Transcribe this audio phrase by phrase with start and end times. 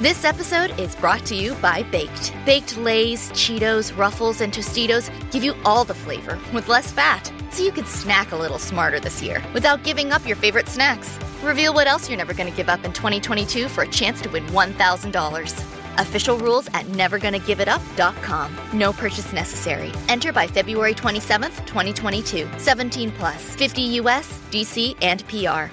[0.00, 2.34] This episode is brought to you by Baked.
[2.44, 7.62] Baked Lays, Cheetos, Ruffles, and Tostitos give you all the flavor with less fat, so
[7.62, 11.16] you can snack a little smarter this year without giving up your favorite snacks.
[11.44, 14.28] Reveal what else you're never going to give up in 2022 for a chance to
[14.28, 16.00] win $1,000.
[16.00, 18.56] Official rules at nevergonnagiveit.up.com.
[18.72, 19.92] No purchase necessary.
[20.08, 22.48] Enter by February 27th, 2022.
[22.58, 23.54] 17 plus.
[23.54, 25.72] 50 US, DC, and PR.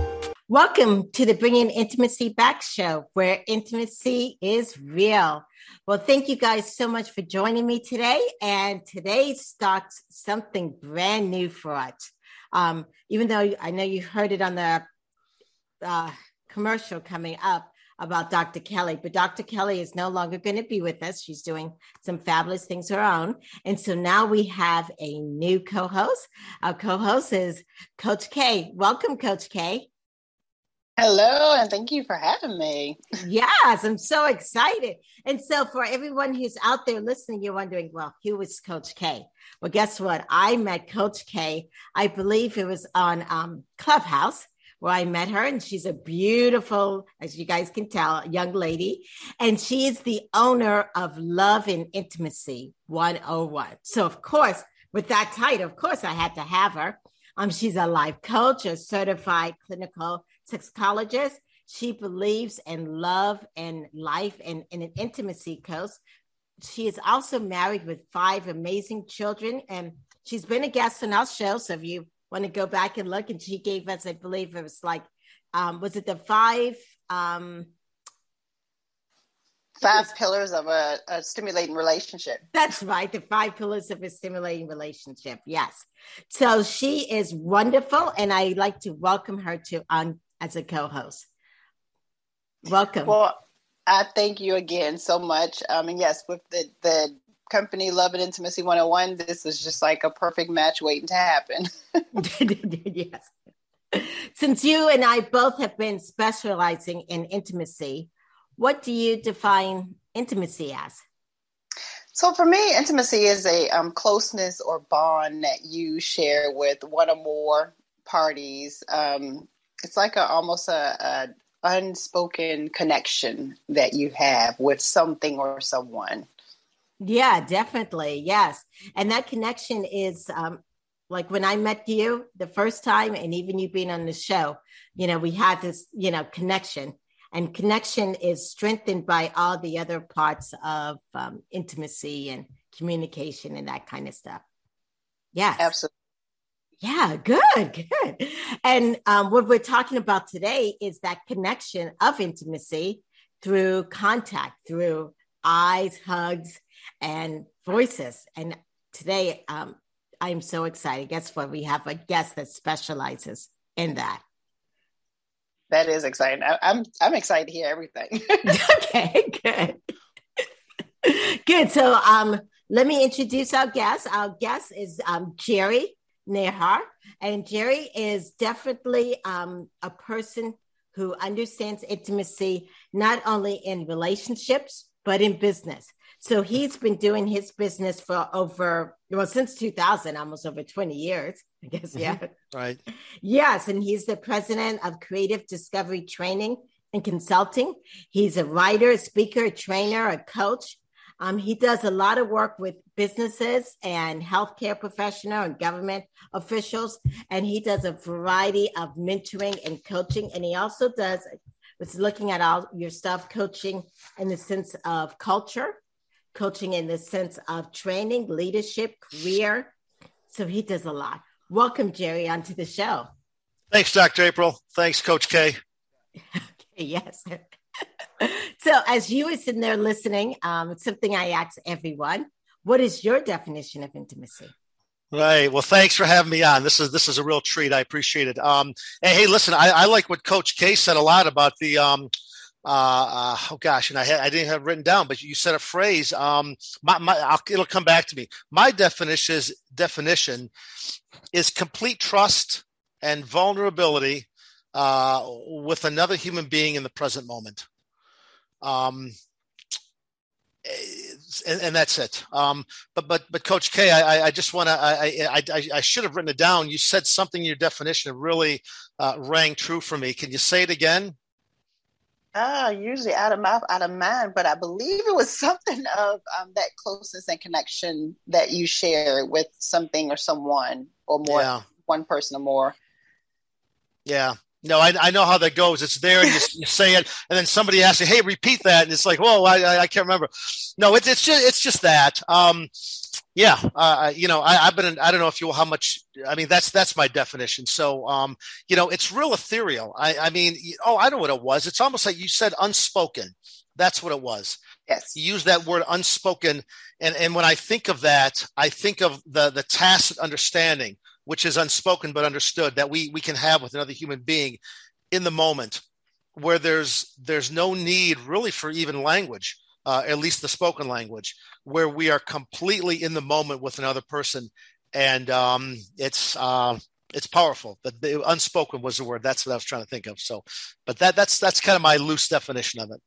[0.51, 5.45] Welcome to the Bringing Intimacy Back show, where intimacy is real.
[5.87, 8.19] Well, thank you guys so much for joining me today.
[8.41, 12.11] And today starts something brand new for us.
[12.51, 14.83] Um, even though I know you heard it on the
[15.85, 16.11] uh,
[16.49, 18.59] commercial coming up about Dr.
[18.59, 19.43] Kelly, but Dr.
[19.43, 21.23] Kelly is no longer going to be with us.
[21.23, 21.71] She's doing
[22.01, 23.35] some fabulous things her own.
[23.63, 26.27] And so now we have a new co host.
[26.61, 27.63] Our co host is
[27.97, 28.73] Coach K.
[28.75, 29.87] Welcome, Coach K.
[30.97, 32.99] Hello, and thank you for having me.
[33.25, 34.97] yes, I'm so excited.
[35.25, 39.23] And so, for everyone who's out there listening, you're wondering, well, who was Coach K?
[39.61, 40.25] Well, guess what?
[40.29, 41.69] I met Coach K.
[41.95, 44.45] I believe it was on um, Clubhouse
[44.79, 49.07] where I met her, and she's a beautiful, as you guys can tell, young lady.
[49.39, 53.67] And she is the owner of Love and Intimacy 101.
[53.83, 54.61] So, of course,
[54.91, 56.99] with that title, of course, I had to have her.
[57.37, 61.35] Um, she's a life coach, a certified clinical sexologist.
[61.67, 65.91] She believes in love and life and, and an intimacy coach.
[66.63, 69.93] She is also married with five amazing children, and
[70.25, 71.57] she's been a guest on our show.
[71.57, 74.55] So if you want to go back and look, and she gave us, I believe
[74.55, 75.03] it was like,
[75.53, 76.75] um, was it the five?
[77.09, 77.67] Um,
[79.81, 82.39] five pillars of a, a, stimulating relationship.
[82.53, 83.11] That's right.
[83.11, 85.39] The five pillars of a stimulating relationship.
[85.45, 85.73] Yes.
[86.29, 88.13] So she is wonderful.
[88.17, 91.27] And I'd like to welcome her to on as a co-host.
[92.69, 93.07] Welcome.
[93.07, 93.37] Well,
[93.87, 95.63] I thank you again so much.
[95.69, 97.15] Um, and yes, with the the
[97.49, 101.67] company Love and Intimacy 101, this is just like a perfect match waiting to happen.
[102.93, 103.29] yes.
[104.35, 108.09] Since you and I both have been specializing in intimacy,
[108.55, 110.97] what do you define intimacy as?
[112.13, 117.09] So, for me, intimacy is a um, closeness or bond that you share with one
[117.09, 117.73] or more
[118.05, 119.47] parties um,
[119.83, 121.29] it's like a almost a, a
[121.63, 126.27] unspoken connection that you have with something or someone.
[126.99, 128.19] Yeah, definitely.
[128.25, 128.63] Yes.
[128.95, 130.59] And that connection is um,
[131.09, 134.57] like when I met you the first time, and even you being on the show,
[134.95, 136.93] you know, we had this, you know, connection.
[137.33, 142.45] And connection is strengthened by all the other parts of um, intimacy and
[142.77, 144.41] communication and that kind of stuff.
[145.33, 145.57] Yes.
[145.59, 145.95] Absolutely.
[146.81, 148.27] Yeah, good, good.
[148.63, 153.03] And um, what we're talking about today is that connection of intimacy
[153.43, 155.13] through contact, through
[155.43, 156.59] eyes, hugs,
[156.99, 158.25] and voices.
[158.35, 158.57] And
[158.93, 159.75] today, um,
[160.19, 161.09] I'm so excited.
[161.09, 161.51] Guess what?
[161.51, 164.21] We have a guest that specializes in that.
[165.69, 166.43] That is exciting.
[166.43, 168.07] I, I'm I'm excited to hear everything.
[168.77, 171.41] okay, good.
[171.45, 171.71] good.
[171.71, 172.41] So, um,
[172.71, 174.07] let me introduce our guest.
[174.11, 175.95] Our guest is um, Jerry
[176.27, 176.79] Nehar.
[177.19, 180.53] And Jerry is definitely um, a person
[180.95, 185.87] who understands intimacy, not only in relationships, but in business.
[186.19, 191.41] So he's been doing his business for over, well, since 2000, almost over 20 years,
[191.63, 191.95] I guess.
[191.95, 192.15] Yeah.
[192.15, 192.57] Mm-hmm.
[192.57, 192.81] Right.
[193.21, 193.67] Yes.
[193.67, 196.57] And he's the president of Creative Discovery Training
[196.93, 197.73] and Consulting.
[198.11, 200.77] He's a writer, a speaker, a trainer, a coach.
[201.21, 206.03] Um, he does a lot of work with businesses and healthcare professional and government
[206.33, 210.31] officials, and he does a variety of mentoring and coaching.
[210.33, 211.19] And he also does
[211.79, 213.83] was looking at all your stuff, coaching
[214.17, 215.75] in the sense of culture,
[216.33, 219.73] coaching in the sense of training, leadership, career.
[220.29, 221.21] So he does a lot.
[221.49, 223.07] Welcome, Jerry, onto the show.
[223.71, 224.23] Thanks, Dr.
[224.23, 224.59] April.
[224.75, 225.55] Thanks, Coach K.
[226.35, 227.23] okay, yes.
[228.59, 232.27] So, as you were sitting there listening, um, it's something I ask everyone.
[232.63, 234.45] What is your definition of intimacy?
[235.11, 235.51] Right.
[235.51, 236.63] Well, thanks for having me on.
[236.63, 237.73] This is this is a real treat.
[237.73, 238.37] I appreciate it.
[238.37, 241.79] Um, and hey, listen, I, I like what Coach K said a lot about the
[241.79, 242.09] um,
[242.63, 245.59] uh, uh, oh gosh, and I I didn't have written down, but you said a
[245.59, 246.13] phrase.
[246.13, 248.29] Um, my, my, I'll, it'll come back to me.
[248.51, 250.49] My definition is definition
[251.33, 252.63] is complete trust
[253.01, 254.27] and vulnerability
[254.73, 257.65] uh, with another human being in the present moment.
[258.61, 259.11] Um,
[261.47, 262.23] and, and, that's it.
[262.31, 264.73] Um, but but but Coach K, I, I just want to.
[264.73, 265.43] I, I
[265.73, 266.69] I should have written it down.
[266.69, 268.61] You said something in your definition that really
[268.99, 270.13] uh, rang true for me.
[270.13, 271.15] Can you say it again?
[272.33, 276.21] Uh, usually out of mouth, out of mind, but I believe it was something of
[276.39, 281.61] um, that closeness and connection that you share with something or someone or more, yeah.
[281.85, 282.75] one person or more.
[284.05, 284.35] Yeah.
[284.63, 285.81] No, I, I know how that goes.
[285.81, 288.83] It's there, and you, you, say it, and then somebody asks you, "Hey, repeat that,"
[288.83, 290.29] and it's like, "Whoa, I, I can't remember."
[290.77, 292.21] No, it's it's just it's just that.
[292.27, 292.67] Um,
[293.33, 294.85] yeah, uh, you know, I, have been.
[294.85, 296.01] In, I don't know if you how much.
[296.27, 297.65] I mean, that's that's my definition.
[297.65, 298.35] So, um,
[298.67, 299.95] you know, it's real ethereal.
[299.97, 301.65] I, I mean, oh, I know what it was.
[301.65, 303.29] It's almost like you said unspoken.
[303.77, 304.57] That's what it was.
[304.87, 305.13] Yes.
[305.15, 306.61] You use that word unspoken,
[306.99, 311.45] and and when I think of that, I think of the the tacit understanding which
[311.45, 314.57] is unspoken but understood that we we can have with another human being
[315.11, 315.81] in the moment
[316.33, 321.35] where there's there's no need really for even language uh, at least the spoken language
[321.63, 324.49] where we are completely in the moment with another person.
[324.93, 326.77] And um, it's uh,
[327.13, 327.79] it's powerful.
[327.83, 329.23] But the unspoken was the word.
[329.23, 330.19] That's what i was trying to think of.
[330.19, 330.43] So
[330.85, 333.01] but that that's that's kind of my loose definition of it.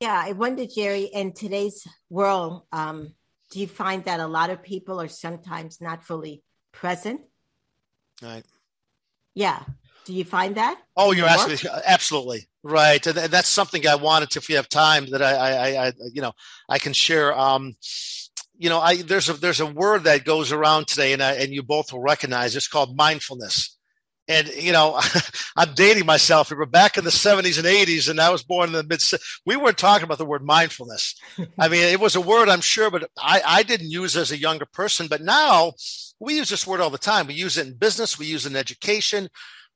[0.00, 3.12] Yeah i wonder jerry in today's world um,
[3.50, 7.20] do you find that a lot of people are sometimes not fully present.
[8.22, 8.44] Right.
[9.34, 9.60] Yeah.
[10.04, 10.80] Do you find that?
[10.96, 15.06] Oh, you're asking absolutely right, and that's something I wanted to, if you have time,
[15.10, 16.32] that I, I, I you know,
[16.68, 17.38] I can share.
[17.38, 17.76] Um,
[18.58, 21.52] you know, I there's a there's a word that goes around today, and I, and
[21.52, 22.56] you both will recognize.
[22.56, 23.76] It's called mindfulness.
[24.30, 25.00] And you know,
[25.56, 26.50] I'm dating myself.
[26.50, 29.02] We were back in the 70s and 80s, and I was born in the mid.
[29.44, 31.16] We weren't talking about the word mindfulness.
[31.58, 34.38] I mean, it was a word I'm sure, but I, I didn't use as a
[34.38, 35.08] younger person.
[35.08, 35.72] But now
[36.20, 37.26] we use this word all the time.
[37.26, 38.20] We use it in business.
[38.20, 39.28] We use it in education.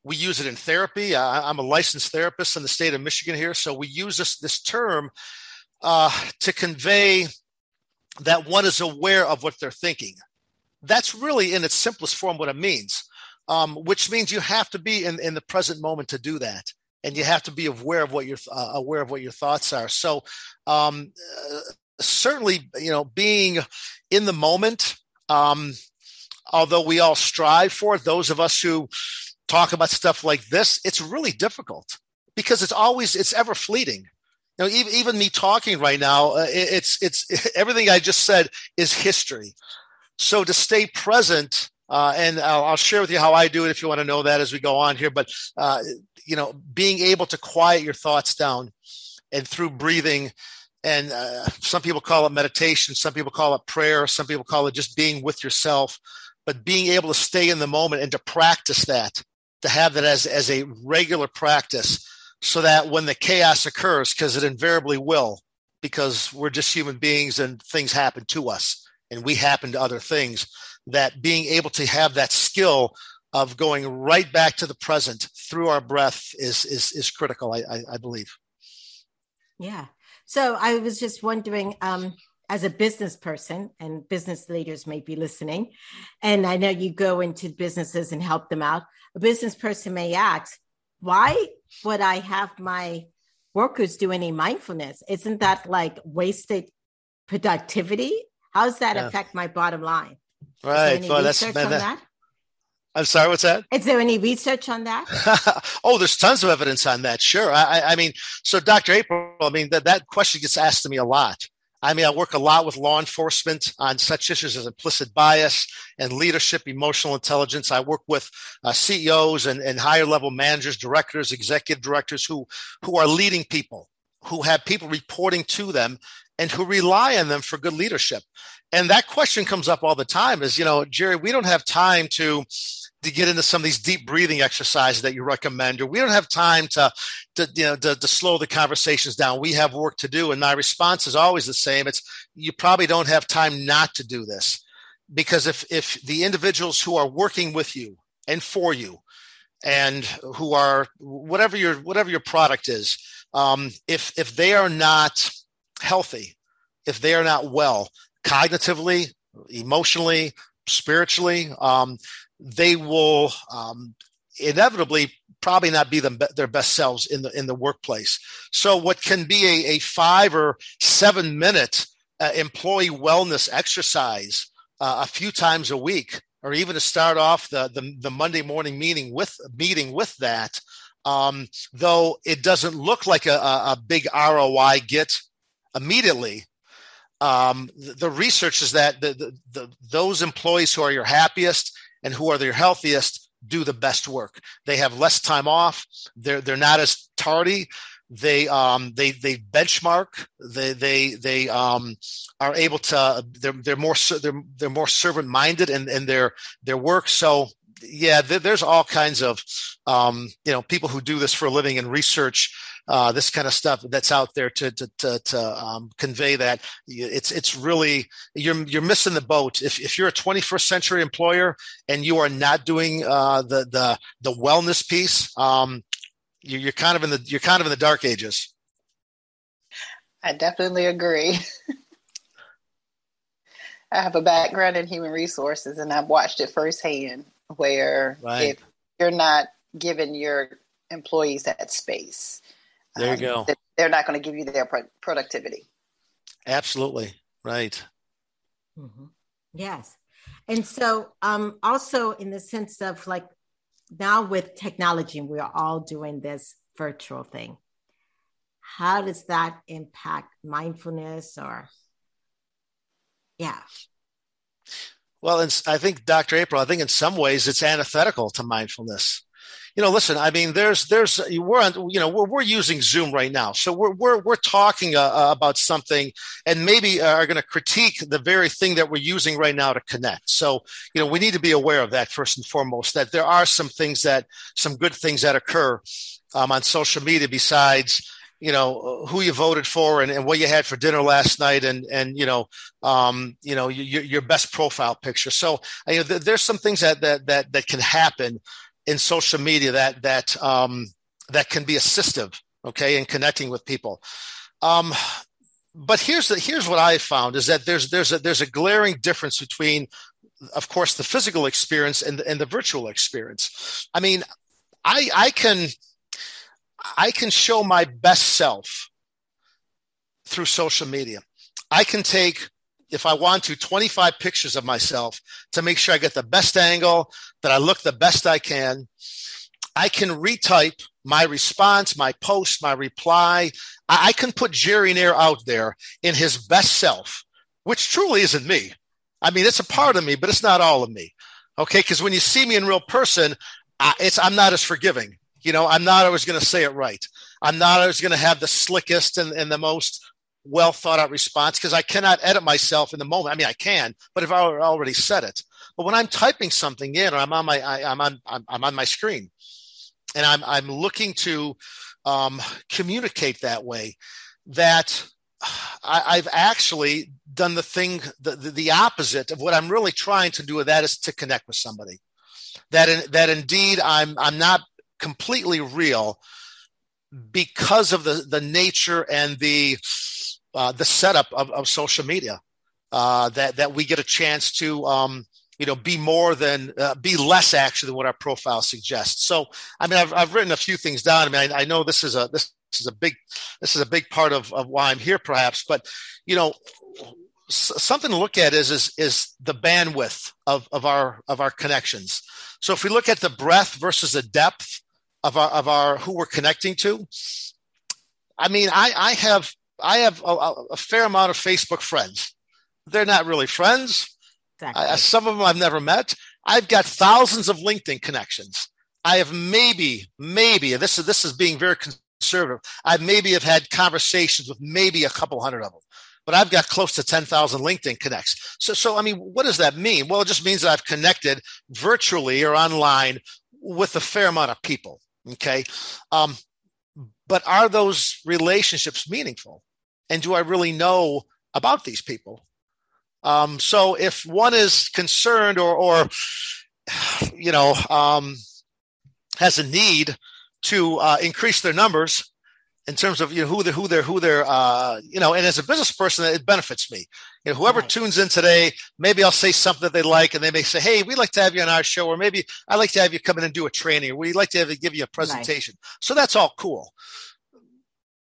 [0.04, 1.16] We use it in therapy.
[1.16, 4.38] I, am a licensed therapist in the state of Michigan here, so we use this
[4.38, 5.10] this term
[5.82, 7.26] uh, to convey
[8.20, 10.14] that one is aware of what they're thinking.
[10.80, 13.02] That's really, in its simplest form, what it means.
[13.46, 16.72] Um, which means you have to be in, in the present moment to do that,
[17.02, 19.72] and you have to be aware of what your uh, aware of what your thoughts
[19.74, 19.88] are.
[19.88, 20.24] So,
[20.66, 21.12] um,
[21.52, 21.60] uh,
[22.00, 23.58] certainly, you know, being
[24.10, 24.96] in the moment.
[25.28, 25.74] Um,
[26.52, 28.88] although we all strive for it, those of us who
[29.48, 31.98] talk about stuff like this, it's really difficult
[32.34, 34.06] because it's always, it's ever fleeting.
[34.58, 37.26] You know, even, even me talking right now, uh, it's, it's
[37.56, 39.52] everything I just said is history.
[40.18, 43.70] So to stay present, uh, and I'll, I'll, share with you how I do it
[43.70, 45.10] if you want to know that as we go on here.
[45.10, 45.80] But, uh,
[46.26, 48.72] you know, being able to quiet your thoughts down
[49.30, 50.32] and through breathing,
[50.82, 54.66] and uh, some people call it meditation, some people call it prayer, some people call
[54.66, 55.98] it just being with yourself
[56.46, 59.22] but being able to stay in the moment and to practice that,
[59.62, 62.06] to have that as, as a regular practice
[62.42, 65.40] so that when the chaos occurs, because it invariably will,
[65.80, 69.98] because we're just human beings and things happen to us and we happen to other
[69.98, 70.46] things,
[70.86, 72.94] that being able to have that skill
[73.32, 77.52] of going right back to the present through our breath is is is critical.
[77.52, 78.32] I, I, I believe.
[79.58, 79.86] Yeah.
[80.26, 82.14] So I was just wondering, um,
[82.48, 85.72] as a business person, and business leaders may be listening,
[86.22, 88.82] and I know you go into businesses and help them out,
[89.14, 90.58] a business person may ask,
[91.00, 91.48] why
[91.84, 93.06] would I have my
[93.54, 95.02] workers do any mindfulness?
[95.08, 96.70] Isn't that like wasted
[97.26, 98.12] productivity?
[98.52, 99.06] How does that yeah.
[99.06, 100.16] affect my bottom line?
[100.64, 101.00] Right.
[101.08, 102.00] well, that's man, that, that?
[102.94, 103.64] I'm sorry, what's that?
[103.72, 105.04] Is there any research on that?
[105.84, 107.20] oh, there's tons of evidence on that.
[107.20, 107.50] Sure.
[107.50, 108.12] I, I mean,
[108.44, 108.92] so Dr.
[108.92, 111.44] April, I mean, that, that question gets asked to me a lot.
[111.82, 115.66] I mean, I work a lot with law enforcement on such issues as implicit bias
[115.98, 117.70] and leadership, emotional intelligence.
[117.70, 118.30] I work with
[118.62, 122.46] uh, CEOs and, and higher level managers, directors, executive directors who,
[122.82, 123.90] who are leading people,
[124.24, 125.98] who have people reporting to them
[126.38, 128.22] and who rely on them for good leadership.
[128.72, 131.64] And that question comes up all the time is, you know, Jerry, we don't have
[131.64, 132.44] time to
[133.04, 136.08] to get into some of these deep breathing exercises that you recommend, or we don't
[136.08, 136.90] have time to,
[137.36, 139.40] to you know, to, to, slow the conversations down.
[139.40, 140.32] We have work to do.
[140.32, 141.86] And my response is always the same.
[141.86, 142.02] It's
[142.34, 144.64] you probably don't have time not to do this.
[145.12, 148.98] Because if if the individuals who are working with you and for you
[149.62, 150.04] and
[150.36, 152.98] who are whatever your whatever your product is,
[153.34, 155.30] um, if if they are not
[155.84, 156.36] healthy,
[156.86, 157.90] if they are not well
[158.24, 159.12] cognitively,
[159.48, 160.32] emotionally,
[160.66, 161.98] spiritually, um,
[162.40, 163.94] they will um,
[164.40, 168.18] inevitably probably not be their best selves in the in the workplace.
[168.52, 171.86] So, what can be a, a five or seven minute
[172.20, 174.46] uh, employee wellness exercise
[174.80, 178.42] uh, a few times a week, or even to start off the the, the Monday
[178.42, 180.58] morning meeting with meeting with that,
[181.04, 185.20] um, though it doesn't look like a, a big ROI get
[185.74, 186.44] immediately.
[187.20, 192.12] Um, the, the, research is that the, the, those employees who are your happiest and
[192.12, 194.40] who are your healthiest do the best work.
[194.66, 195.86] They have less time off.
[196.16, 197.68] They're they're not as tardy.
[198.10, 200.26] They um they they benchmark.
[200.40, 201.96] They they they um
[202.40, 203.24] are able to.
[203.32, 207.08] They're they're more they're they're more servant minded in in their their work.
[207.08, 207.48] So
[207.82, 209.42] yeah, there's all kinds of
[209.86, 212.54] um you know people who do this for a living and research
[212.86, 216.60] uh, this kind of stuff that's out there to to to, to um, convey that
[216.86, 221.56] it's it's really you're you're missing the boat if if you're a 21st century employer
[221.88, 225.82] and you are not doing uh, the the the wellness piece, um,
[226.42, 228.52] you, you're kind of in the you're kind of in the dark ages.
[230.22, 231.38] I definitely agree.
[233.92, 237.26] I have a background in human resources and I've watched it firsthand
[237.56, 238.50] where right.
[238.50, 238.58] if
[238.98, 239.46] you're not
[239.78, 240.48] giving your
[240.90, 242.42] employees that space,
[242.96, 243.54] there you um, go.
[243.76, 244.68] They're not going to give you their
[245.02, 245.68] productivity.
[246.46, 247.12] Absolutely.
[247.44, 247.82] Right.
[248.78, 249.06] Mm-hmm.
[249.54, 249.96] Yes.
[250.48, 253.24] And so, um, also in the sense of like
[253.98, 257.56] now with technology, we are all doing this virtual thing.
[258.60, 261.68] How does that impact mindfulness or,
[263.38, 263.60] yeah?
[265.20, 266.36] Well, I think, Dr.
[266.36, 269.23] April, I think in some ways it's antithetical to mindfulness
[269.76, 273.10] you know, listen, I mean, there's, there's, we're on, you know, we're, we're using Zoom
[273.10, 273.52] right now.
[273.52, 276.12] So we're, we're, we're talking uh, uh about something
[276.46, 279.72] and maybe uh, are going to critique the very thing that we're using right now
[279.72, 280.30] to connect.
[280.30, 280.60] So,
[280.94, 283.46] you know, we need to be aware of that first and foremost, that there are
[283.46, 284.26] some things that,
[284.56, 285.80] some good things that occur
[286.34, 290.46] um, on social media besides, you know who you voted for and, and, what you
[290.46, 292.46] had for dinner last night and and you know
[292.82, 297.00] um, you know your, your best profile picture so you know, there's some things that
[297.00, 298.40] that that, that can happen
[298.86, 300.86] in social media that that um,
[301.30, 304.02] that can be assistive, okay, in connecting with people.
[304.62, 304.92] Um,
[305.74, 308.96] but here's the, here's what I found is that there's there's a there's a glaring
[309.00, 309.88] difference between,
[310.54, 313.88] of course, the physical experience and and the virtual experience.
[313.92, 314.22] I mean,
[314.84, 315.68] I I can
[316.96, 318.90] I can show my best self
[320.26, 321.20] through social media.
[321.70, 322.48] I can take
[322.90, 325.20] if I want to, 25 pictures of myself
[325.52, 327.12] to make sure I get the best angle,
[327.42, 328.88] that I look the best I can.
[329.76, 333.50] I can retype my response, my post, my reply.
[333.88, 337.24] I, can put Jerry Nair out there in his best self,
[337.64, 338.72] which truly isn't me.
[339.20, 341.12] I mean, it's a part of me, but it's not all of me.
[341.58, 341.82] Okay.
[341.82, 343.34] Cause when you see me in real person,
[343.78, 345.18] I, it's, I'm not as forgiving.
[345.42, 347.04] You know, I'm not always going to say it right.
[347.42, 350.02] I'm not always going to have the slickest and, and the most
[350.44, 353.34] well thought out response because I cannot edit myself in the moment.
[353.34, 355.42] I mean, I can, but if I already said it,
[355.76, 358.64] but when I'm typing something in or I'm on my, I, am on, I'm, I'm,
[358.64, 359.30] on my screen
[360.14, 361.56] and I'm, I'm looking to
[362.04, 363.96] um, communicate that way
[364.46, 365.06] that
[365.82, 370.30] I, have actually done the thing, the, the, the, opposite of what I'm really trying
[370.32, 371.98] to do with that is to connect with somebody
[372.70, 374.60] that, in, that indeed I'm, I'm not
[374.98, 376.18] completely real
[377.30, 379.76] because of the, the nature and the,
[380.54, 382.40] uh, the setup of, of social media.
[382.92, 385.26] Uh, that that we get a chance to um,
[385.58, 389.26] you know be more than uh, be less actually than what our profile suggests.
[389.26, 389.46] So
[389.80, 391.26] I mean I've I've written a few things down.
[391.26, 393.14] I mean I, I know this is a this is a big
[393.60, 395.84] this is a big part of, of why I'm here perhaps, but
[396.24, 396.54] you know
[397.48, 402.22] something to look at is is is the bandwidth of of our of our connections.
[402.60, 404.82] So if we look at the breadth versus the depth
[405.22, 407.06] of our of our who we're connecting to,
[408.38, 409.52] I mean I I have
[409.84, 410.34] I have a,
[410.70, 412.34] a, fair amount of Facebook friends.
[412.86, 414.08] They're not really friends.
[414.58, 414.84] Exactly.
[414.84, 416.14] I, some of them I've never met.
[416.46, 418.68] I've got thousands of LinkedIn connections.
[419.04, 422.60] I have maybe, maybe this is this is being very conservative.
[422.84, 425.80] I maybe have had conversations with maybe a couple hundred of them,
[426.24, 428.56] but I've got close to ten thousand LinkedIn connects.
[428.58, 430.08] So, so I mean, what does that mean?
[430.08, 433.18] Well, it just means that I've connected virtually or online
[433.60, 435.00] with a fair amount of people.
[435.32, 435.64] Okay,
[436.10, 436.36] um,
[437.26, 439.62] but are those relationships meaningful?
[440.10, 441.22] And do I really know
[441.54, 442.46] about these people?
[443.22, 446.08] Um, so if one is concerned or, or
[447.34, 448.36] you know, um,
[449.38, 450.16] has a need
[450.62, 452.30] to uh, increase their numbers,
[452.86, 455.46] in terms of you know who they're who they're who they're uh, you know and
[455.46, 457.06] as a business person it benefits me
[457.44, 457.88] you know whoever right.
[457.88, 461.02] tunes in today maybe i'll say something that they like and they may say hey
[461.02, 463.20] we'd like to have you on our show or maybe i'd like to have you
[463.20, 465.08] come in and do a training or we'd like to have, you give you a
[465.08, 465.96] presentation right.
[466.00, 466.92] so that's all cool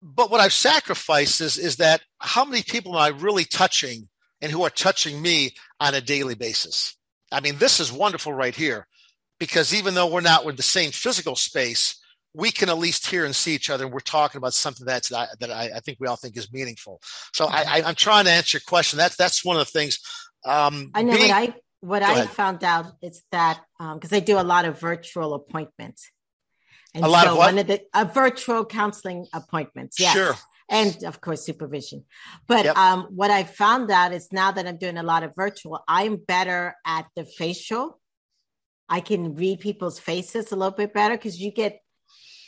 [0.03, 4.07] but what i've sacrificed is is that how many people am i really touching
[4.41, 6.97] and who are touching me on a daily basis?
[7.31, 8.87] I mean this is wonderful right here
[9.39, 11.99] because even though we're not in the same physical space
[12.35, 15.09] we can at least hear and see each other and we're talking about something that's
[15.09, 16.99] that I, I think we all think is meaningful.
[17.31, 18.97] So I, am trying to answer your question.
[18.97, 19.99] That's that's one of the things
[20.45, 24.19] um, i know being, what i what i found out is that because um, i
[24.19, 26.09] do a lot of virtual appointments
[26.93, 27.53] and a lot so of what?
[27.53, 30.13] one of the uh, virtual counseling appointments yes.
[30.13, 30.35] sure
[30.69, 32.03] and of course supervision
[32.47, 32.77] but yep.
[32.77, 36.15] um, what i found out is now that i'm doing a lot of virtual i'm
[36.15, 37.99] better at the facial
[38.89, 41.79] i can read people's faces a little bit better because you get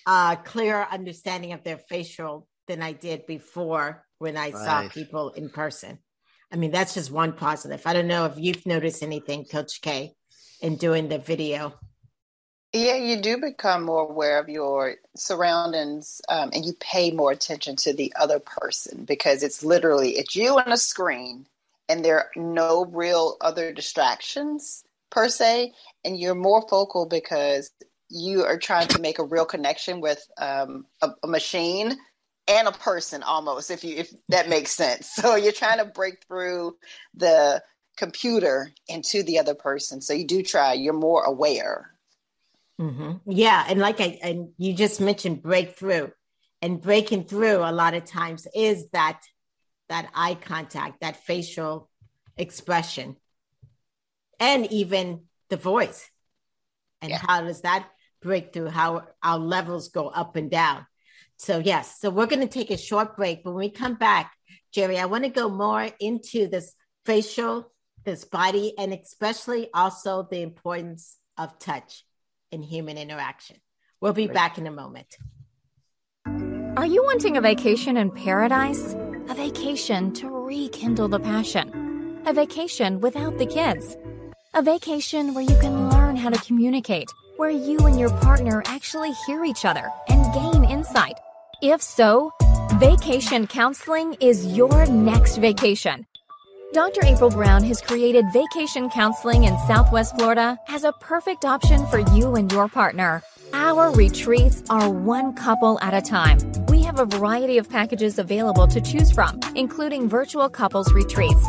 [0.06, 4.54] uh, clearer understanding of their facial than I did before when I right.
[4.54, 6.00] saw people in person.
[6.52, 7.82] I mean, that's just one positive.
[7.86, 10.14] I don't know if you've noticed anything, Coach K,
[10.62, 11.74] in doing the video.
[12.76, 17.78] Yeah, you do become more aware of your surroundings, um, and you pay more attention
[17.78, 21.48] to the other person because it's literally it's you on a screen,
[21.88, 25.72] and there are no real other distractions per se,
[26.04, 27.72] and you're more focal because
[28.10, 31.96] you are trying to make a real connection with um, a, a, machine
[32.50, 35.12] and a person almost if you if that makes sense.
[35.16, 36.76] So you're trying to break through
[37.14, 37.64] the
[37.96, 40.02] computer into the other person.
[40.02, 41.95] So you do try you're more aware
[42.80, 43.14] mm-hmm.
[43.30, 46.10] yeah and like i and you just mentioned breakthrough
[46.62, 49.22] and breaking through a lot of times is that
[49.90, 51.90] that eye contact that facial
[52.38, 53.16] expression
[54.40, 56.10] and even the voice
[57.02, 57.22] and yeah.
[57.26, 57.88] how does that
[58.26, 60.86] breakthrough, how our levels go up and down.
[61.38, 63.44] So, yes, so we're going to take a short break.
[63.44, 64.34] But when we come back,
[64.74, 66.74] Jerry, I want to go more into this
[67.06, 67.72] facial,
[68.04, 72.05] this body, and especially also the importance of touch
[72.56, 73.58] in human interaction.
[74.02, 75.16] We'll be back in a moment.
[76.78, 78.96] Are you wanting a vacation in paradise?
[79.30, 82.22] A vacation to rekindle the passion?
[82.26, 83.96] A vacation without the kids?
[84.56, 87.10] A vacation where you can learn how to communicate?
[87.38, 91.20] where you and your partner actually hear each other and gain insight?
[91.62, 92.32] If so,
[92.76, 96.06] vacation counseling is your next vacation.
[96.76, 97.02] Dr.
[97.06, 102.36] April Brown has created vacation counseling in Southwest Florida as a perfect option for you
[102.36, 103.24] and your partner.
[103.54, 106.38] Our retreats are one couple at a time.
[106.68, 111.48] We have a variety of packages available to choose from, including virtual couples retreats.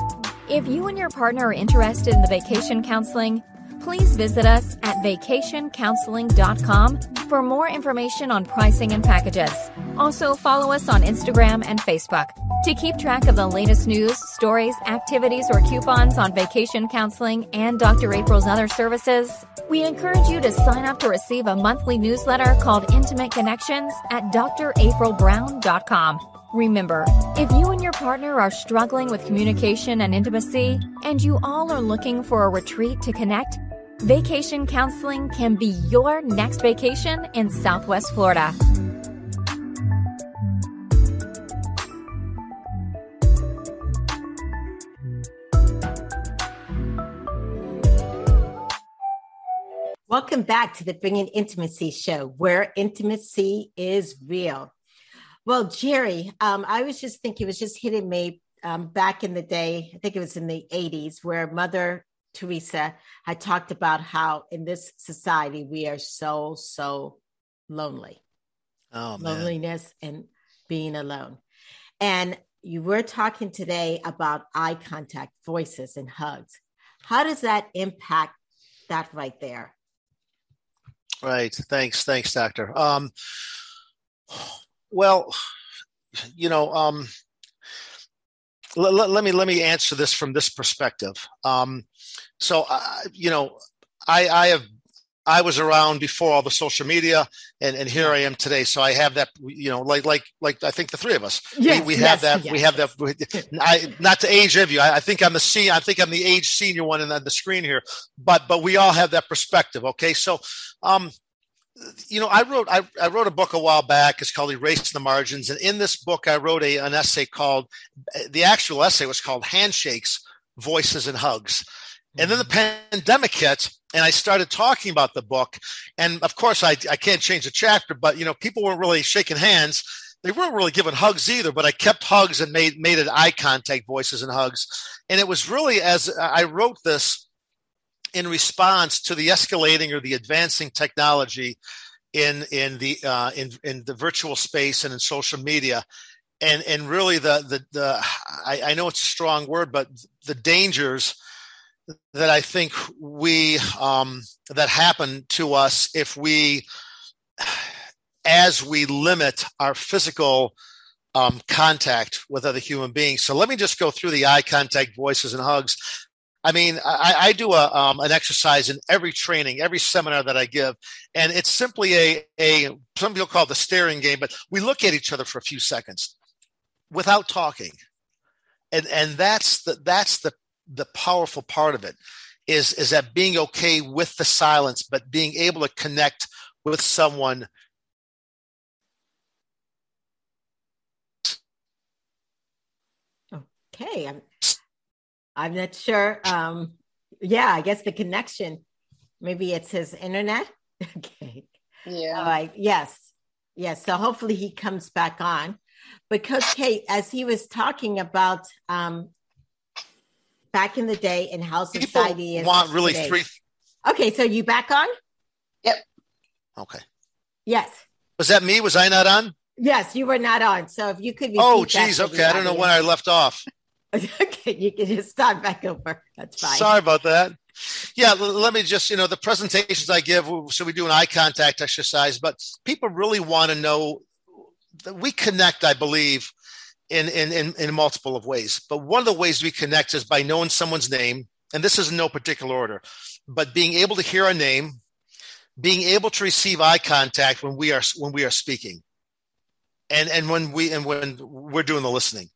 [0.49, 3.43] If you and your partner are interested in the vacation counseling,
[3.81, 9.51] please visit us at vacationcounseling.com for more information on pricing and packages.
[9.99, 12.27] Also, follow us on Instagram and Facebook.
[12.65, 17.79] To keep track of the latest news, stories, activities, or coupons on vacation counseling and
[17.79, 18.13] Dr.
[18.13, 19.31] April's other services,
[19.69, 24.25] we encourage you to sign up to receive a monthly newsletter called Intimate Connections at
[24.33, 26.21] draprilbrown.com.
[26.55, 27.05] Remember,
[27.37, 31.81] if you and your partner are struggling with communication and intimacy, and you all are
[31.81, 33.59] looking for a retreat to connect,
[34.01, 38.53] Vacation counseling can be your next vacation in Southwest Florida.
[50.19, 54.73] Welcome back to the Bringing Intimacy Show, where intimacy is real.
[55.45, 59.35] Well, Jerry, um, I was just thinking, it was just hitting me um, back in
[59.35, 62.95] the day, I think it was in the 80s, where Mother Teresa
[63.27, 67.19] had talked about how in this society we are so, so
[67.69, 68.23] lonely.
[68.95, 70.25] Oh, Loneliness and
[70.67, 71.37] being alone.
[72.01, 76.59] And you were talking today about eye contact, voices, and hugs.
[77.03, 78.35] How does that impact
[78.89, 79.76] that right there?
[81.23, 81.55] Right.
[81.55, 82.05] Thanks.
[82.05, 82.77] Thanks, Doctor.
[82.77, 83.11] Um,
[84.91, 85.35] well,
[86.35, 87.09] you know, um,
[88.77, 91.15] let, let, me let me answer this from this perspective.
[91.45, 91.85] Um,
[92.39, 93.59] so, uh, you know,
[94.07, 94.63] I, I have
[95.27, 97.27] I was around before all the social media,
[97.61, 98.63] and, and here I am today.
[98.63, 101.43] So I have that, you know, like like like I think the three of us,
[101.59, 102.45] yes, we, we yes, have that.
[102.45, 102.53] yes.
[102.53, 103.49] We have that.
[103.61, 105.73] I, not to age of you, I, I think I'm the senior.
[105.73, 107.83] I think I'm the age senior one in the, the screen here,
[108.17, 109.85] but but we all have that perspective.
[109.85, 110.39] Okay, so
[110.85, 111.11] um,
[112.09, 114.21] you know, I wrote I, I, wrote a book a while back.
[114.21, 117.69] It's called Erasing the Margins, and in this book, I wrote a, an essay called
[118.31, 120.25] the actual essay was called Handshakes,
[120.59, 121.65] Voices, and Hugs.
[122.19, 122.45] And then the
[122.91, 125.59] pandemic hit, and I started talking about the book.
[125.99, 129.03] And of course, I, I can't change the chapter, but you know, people weren't really
[129.03, 129.85] shaking hands.
[130.23, 133.31] they weren't really giving hugs either, but I kept hugs and made made it eye
[133.31, 134.67] contact voices and hugs.
[135.09, 137.29] And it was really as I wrote this
[138.15, 141.59] in response to the escalating or the advancing technology
[142.13, 145.85] in in the uh, in in the virtual space and in social media.
[146.41, 148.05] And and really the the the
[148.45, 149.89] I, I know it's a strong word, but
[150.27, 151.15] the dangers
[152.15, 156.67] that I think we um, that happen to us if we
[158.25, 160.55] as we limit our physical
[161.15, 163.23] um, contact with other human beings.
[163.23, 165.77] So let me just go through the eye contact, voices, and hugs.
[166.45, 170.37] I mean, I, I do a, um, an exercise in every training, every seminar that
[170.37, 170.77] I give,
[171.15, 174.85] and it's simply a, a some people call it the staring game, but we look
[174.85, 176.17] at each other for a few seconds
[176.91, 177.73] without talking,
[178.71, 180.33] and and that's the that's the
[180.73, 181.97] the powerful part of it
[182.47, 186.27] is is that being okay with the silence, but being able to connect
[186.65, 187.47] with someone
[193.81, 194.23] Okay, I'm
[195.35, 196.21] I'm not sure.
[196.25, 196.73] Um,
[197.21, 198.65] yeah, I guess the connection.
[199.21, 200.51] Maybe it's his internet.
[200.97, 201.45] okay.
[201.85, 202.19] Yeah.
[202.19, 202.53] All right.
[202.57, 203.13] Yes.
[203.55, 203.85] Yes.
[203.85, 205.59] So hopefully he comes back on.
[206.09, 209.11] But Coach K, as he was talking about um,
[210.57, 213.09] back in the day and how society People want really today.
[213.09, 213.25] three.
[213.91, 214.87] Okay, so you back on?
[215.65, 215.77] Yep.
[216.57, 216.79] Okay.
[217.45, 217.69] Yes.
[218.19, 218.63] Was that me?
[218.63, 219.35] Was I not on?
[219.59, 220.69] Yes, you were not on.
[220.69, 221.33] So if you could.
[221.37, 222.01] Oh, repeat geez.
[222.01, 222.25] Okay.
[222.25, 223.45] I don't know when I left off.
[223.95, 226.03] okay, you can just start back over.
[226.17, 226.57] That's fine.
[226.57, 227.33] Sorry about that.
[227.95, 230.91] Yeah, l- let me just, you know, the presentations I give, so we do an
[230.91, 234.01] eye contact exercise, but people really want to know
[234.85, 236.33] that we connect, I believe,
[236.91, 238.61] in, in, in, in multiple of ways.
[238.69, 241.29] But one of the ways we connect is by knowing someone's name.
[241.55, 242.83] And this is in no particular order,
[243.29, 244.81] but being able to hear a name,
[245.59, 248.83] being able to receive eye contact when we are, when we are speaking
[249.89, 252.29] and, and when we, and when we're doing the listening.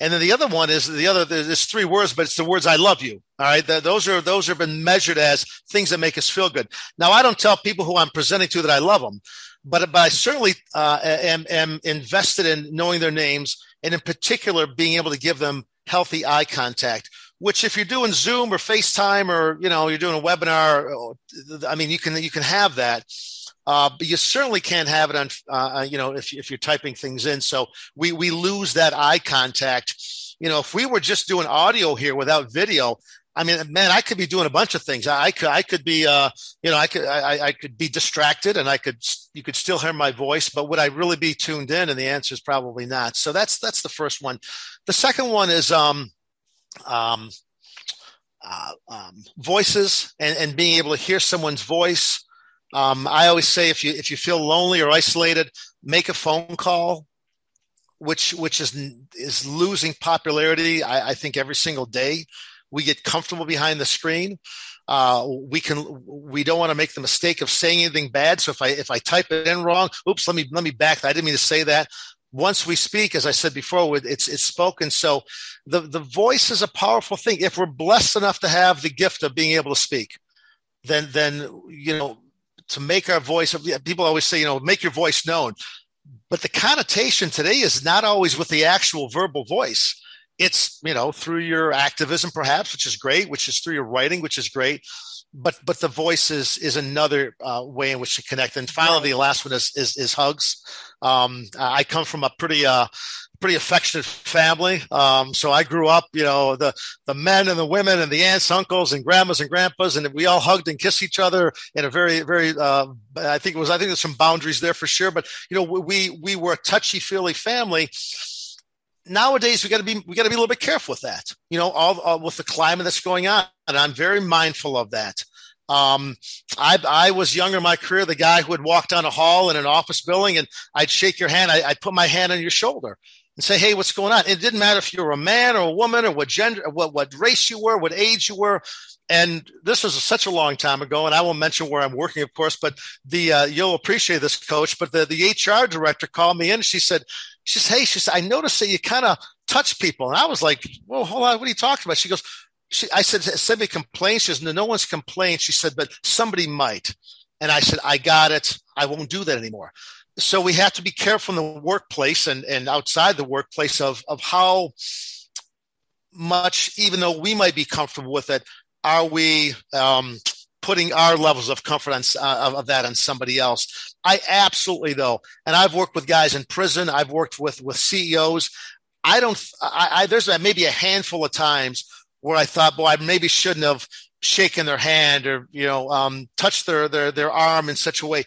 [0.00, 1.24] And then the other one is the other.
[1.24, 4.20] There's three words, but it's the words "I love you." All right, Th- those are
[4.20, 6.68] those have been measured as things that make us feel good.
[6.98, 9.20] Now, I don't tell people who I'm presenting to that I love them,
[9.64, 14.66] but but I certainly uh, am am invested in knowing their names, and in particular,
[14.66, 17.10] being able to give them healthy eye contact.
[17.38, 21.14] Which, if you're doing Zoom or FaceTime, or you know you're doing a webinar,
[21.68, 23.04] I mean, you can you can have that.
[23.66, 26.94] Uh, but you certainly can't have it on, uh, you know, if, if you're typing
[26.94, 27.40] things in.
[27.40, 27.66] So
[27.96, 29.94] we, we lose that eye contact.
[30.38, 32.98] You know, if we were just doing audio here without video,
[33.36, 35.06] I mean, man, I could be doing a bunch of things.
[35.06, 36.30] I could, I could be, uh,
[36.62, 38.98] you know, I could, I, I could be distracted and I could,
[39.32, 41.88] you could still hear my voice, but would I really be tuned in?
[41.88, 43.16] And the answer is probably not.
[43.16, 44.38] So that's, that's the first one.
[44.86, 46.10] The second one is, um,
[46.86, 47.30] um,
[48.44, 52.24] uh, um, voices and, and being able to hear someone's voice.
[52.72, 55.50] Um, I always say if you if you feel lonely or isolated,
[55.82, 57.06] make a phone call,
[57.98, 58.74] which which is
[59.14, 60.82] is losing popularity.
[60.82, 62.26] I, I think every single day
[62.74, 64.38] we get comfortable behind the screen.
[64.86, 68.40] Uh, we can we don't want to make the mistake of saying anything bad.
[68.40, 71.04] So if I if I type it in wrong, oops, let me let me back.
[71.04, 71.88] I didn't mean to say that.
[72.32, 74.90] Once we speak, as I said before, it's it's spoken.
[74.90, 75.22] So
[75.66, 77.38] the the voice is a powerful thing.
[77.40, 80.18] If we're blessed enough to have the gift of being able to speak,
[80.84, 82.18] then then you know
[82.68, 85.54] to make our voice people always say you know make your voice known
[86.30, 90.00] but the connotation today is not always with the actual verbal voice
[90.38, 94.20] it's you know through your activism perhaps which is great which is through your writing
[94.20, 94.82] which is great
[95.32, 99.10] but but the voice is is another uh, way in which to connect and finally
[99.10, 100.62] the last one is is, is hugs
[101.02, 102.86] um, i come from a pretty uh,
[103.44, 104.80] pretty affectionate family.
[104.90, 106.72] Um, so I grew up, you know, the
[107.04, 110.24] the men and the women and the aunts, uncles, and grandmas and grandpas, and we
[110.24, 112.54] all hugged and kissed each other in a very, very.
[112.58, 113.68] Uh, I think it was.
[113.68, 116.56] I think there's some boundaries there for sure, but you know, we we were a
[116.56, 117.90] touchy feely family.
[119.06, 121.24] Nowadays, we got to be we got to be a little bit careful with that.
[121.50, 124.90] You know, all, all with the climate that's going on, and I'm very mindful of
[124.90, 125.22] that.
[125.68, 126.16] Um,
[126.58, 129.50] I, I was younger in my career, the guy who would walk down a hall
[129.50, 131.50] in an office building and I'd shake your hand.
[131.50, 132.98] I, would put my hand on your shoulder
[133.36, 134.24] and say, Hey, what's going on?
[134.26, 136.92] It didn't matter if you were a man or a woman or what gender, what,
[136.92, 138.60] what race you were, what age you were.
[139.08, 142.22] And this was such a long time ago, and I won't mention where I'm working,
[142.22, 146.38] of course, but the, uh, you'll appreciate this coach, but the, the HR director called
[146.38, 147.04] me in she said,
[147.44, 150.08] she said, Hey, she said, I noticed that you kind of touch people.
[150.08, 151.38] And I was like, well, hold on.
[151.38, 151.98] What are you talking about?
[151.98, 152.22] She goes,
[152.70, 154.22] she, I said, somebody complains.
[154.22, 155.42] She says, no, no one's complained.
[155.42, 156.94] She said, but somebody might.
[157.42, 158.56] And I said, I got it.
[158.74, 159.72] I won't do that anymore
[160.18, 164.04] so we have to be careful in the workplace and, and outside the workplace of,
[164.08, 164.70] of how
[166.12, 168.44] much, even though we might be comfortable with it,
[168.84, 170.18] are we um,
[170.64, 173.94] putting our levels of comfort on uh, of that on somebody else.
[174.02, 176.88] I absolutely though, and I've worked with guys in prison.
[176.88, 178.50] I've worked with with CEOs.
[179.04, 179.42] I don't.
[179.60, 181.84] I, I there's maybe a handful of times
[182.22, 183.86] where I thought, boy, I maybe shouldn't have
[184.22, 188.06] shaken their hand or you know um, touched their their their arm in such a
[188.06, 188.24] way.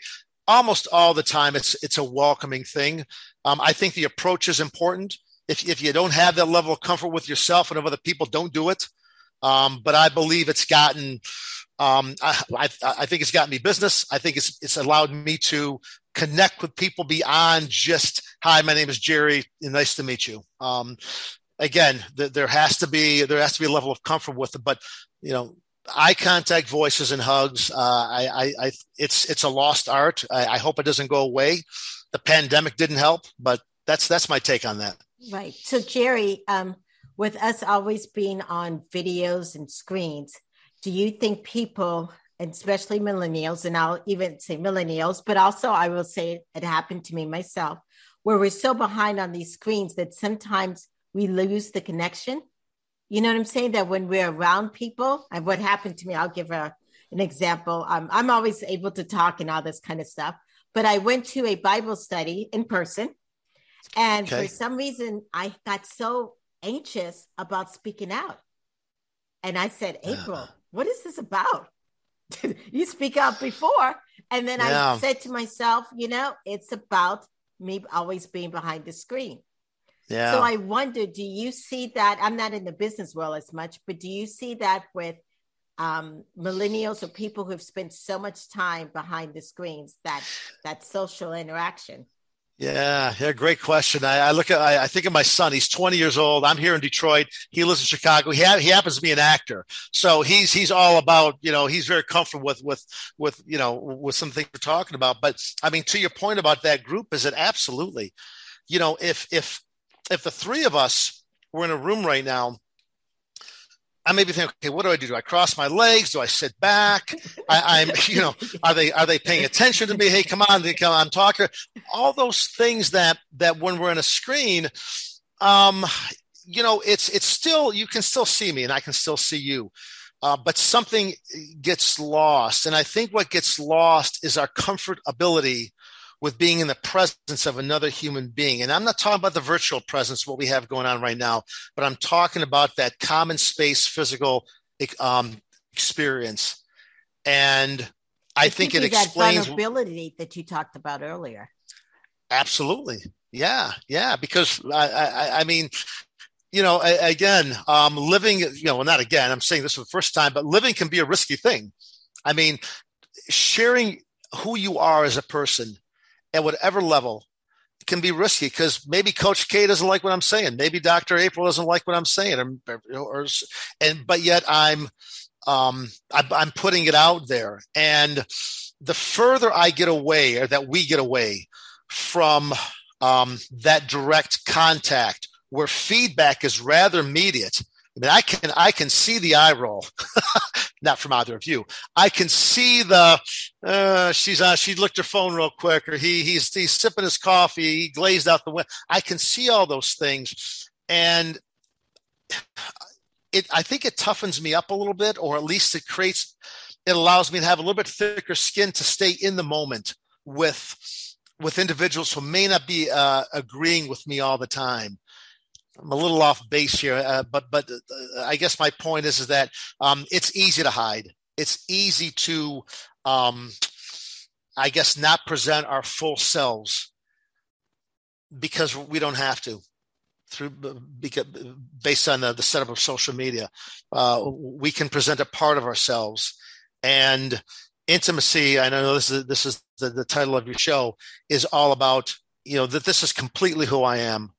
[0.47, 3.05] Almost all the time, it's it's a welcoming thing.
[3.45, 5.17] Um, I think the approach is important.
[5.47, 8.27] If if you don't have that level of comfort with yourself and of other people,
[8.27, 8.87] don't do it.
[9.41, 11.19] Um, but I believe it's gotten
[11.79, 14.05] um, I, I, I, think it's gotten me business.
[14.11, 15.79] I think it's it's allowed me to
[16.15, 20.41] connect with people beyond just hi, my name is Jerry, nice to meet you.
[20.59, 20.97] Um,
[21.59, 24.55] again, th- there has to be there has to be a level of comfort with
[24.55, 24.79] it, but
[25.21, 25.55] you know,
[25.95, 27.71] eye contact, voices, and hugs.
[27.71, 30.23] Uh, I, I, I, it's it's a lost art.
[30.31, 31.61] I, I hope it doesn't go away.
[32.11, 34.97] The pandemic didn't help, but that's that's my take on that.
[35.31, 35.53] Right.
[35.53, 36.75] So, Jerry, um,
[37.17, 40.37] with us always being on videos and screens
[40.81, 46.03] do you think people, especially millennials, and I'll even say millennials, but also I will
[46.03, 47.79] say it happened to me myself,
[48.23, 52.41] where we're so behind on these screens that sometimes we lose the connection?
[53.09, 53.71] You know what I'm saying?
[53.71, 56.75] That when we're around people, and what happened to me, I'll give a,
[57.11, 57.85] an example.
[57.87, 60.35] Um, I'm always able to talk and all this kind of stuff,
[60.73, 63.09] but I went to a Bible study in person.
[63.95, 64.43] And okay.
[64.43, 68.39] for some reason, I got so anxious about speaking out.
[69.43, 71.69] And I said, April, what is this about?
[72.71, 73.95] you speak out before.
[74.29, 74.93] And then yeah.
[74.93, 77.25] I said to myself, you know, it's about
[77.59, 79.39] me always being behind the screen.
[80.09, 80.31] Yeah.
[80.33, 82.19] So I wonder, do you see that?
[82.21, 85.15] I'm not in the business world as much, but do you see that with
[85.77, 90.23] um, millennials or people who have spent so much time behind the screens that
[90.63, 92.05] that social interaction?
[92.59, 94.03] Yeah, yeah, great question.
[94.03, 95.53] I, I look at, I, I, think of my son.
[95.53, 96.43] He's 20 years old.
[96.43, 97.27] I'm here in Detroit.
[97.51, 98.31] He lives in Chicago.
[98.31, 101.67] He ha- he happens to be an actor, so he's he's all about you know
[101.67, 102.83] he's very comfortable with with
[103.19, 105.17] with you know with some things we're talking about.
[105.21, 108.11] But I mean, to your point about that group, is it absolutely,
[108.67, 109.61] you know, if if
[110.09, 112.57] if the three of us were in a room right now
[114.07, 115.07] I maybe think, okay, what do I do?
[115.07, 116.11] Do I cross my legs?
[116.11, 117.13] Do I sit back?
[117.49, 120.07] I, am you know, are they are they paying attention to me?
[120.07, 121.37] Hey, come on, come on, talk.
[121.93, 124.69] All those things that that when we're in a screen,
[125.41, 125.85] um,
[126.45, 129.37] you know, it's it's still you can still see me and I can still see
[129.37, 129.71] you,
[130.23, 131.13] uh, but something
[131.61, 135.73] gets lost, and I think what gets lost is our comfort ability
[136.21, 138.61] with being in the presence of another human being.
[138.61, 141.43] And I'm not talking about the virtual presence, what we have going on right now,
[141.75, 144.45] but I'm talking about that common space physical
[144.99, 145.37] um,
[145.73, 146.63] experience.
[147.25, 147.81] And
[148.35, 151.49] I, I think, think, it explains that vulnerability that you talked about earlier.
[152.31, 152.97] Absolutely.
[153.31, 153.71] Yeah.
[153.87, 154.15] Yeah.
[154.15, 155.69] Because I, I, I mean,
[156.51, 159.85] you know, again, um, living, you know, well, not again, I'm saying this for the
[159.85, 161.71] first time, but living can be a risky thing.
[162.25, 162.57] I mean,
[163.29, 164.01] sharing
[164.35, 165.77] who you are as a person
[166.37, 167.25] at whatever level
[167.87, 170.55] can be risky because maybe Coach K doesn't like what I'm saying.
[170.55, 171.17] Maybe Dr.
[171.17, 173.25] April doesn't like what I'm saying, or, or
[173.81, 174.89] and but yet I'm
[175.47, 178.25] um, I'm putting it out there, and
[178.81, 181.47] the further I get away, or that we get away
[181.89, 182.53] from
[183.01, 187.61] um, that direct contact, where feedback is rather immediate
[187.97, 189.85] I mean, I can I can see the eye roll,
[190.83, 191.65] not from either of you.
[191.95, 193.19] I can see the
[193.65, 194.55] uh, she's on.
[194.57, 197.81] She looked her phone real quick, or he he's he's sipping his coffee.
[197.81, 198.69] He glazed out the window.
[198.87, 201.39] I can see all those things, and
[203.31, 206.35] it I think it toughens me up a little bit, or at least it creates
[206.85, 209.95] it allows me to have a little bit thicker skin to stay in the moment
[210.23, 210.75] with
[211.39, 214.99] with individuals who may not be uh, agreeing with me all the time.
[215.79, 219.19] I'm a little off base here, uh, but but uh, I guess my point is
[219.19, 221.13] is that um, it's easy to hide.
[221.37, 222.63] It's easy to,
[223.05, 223.51] um,
[224.57, 226.91] I guess, not present our full selves
[228.37, 229.59] because we don't have to
[230.29, 230.49] through
[230.99, 231.25] because
[231.83, 233.49] based on the, the setup of social media.
[233.91, 236.37] Uh, we can present a part of ourselves
[236.83, 237.41] and
[237.87, 238.59] intimacy.
[238.59, 240.95] I know this is this is the, the title of your show
[241.29, 242.13] is all about
[242.43, 244.31] you know that this is completely who I am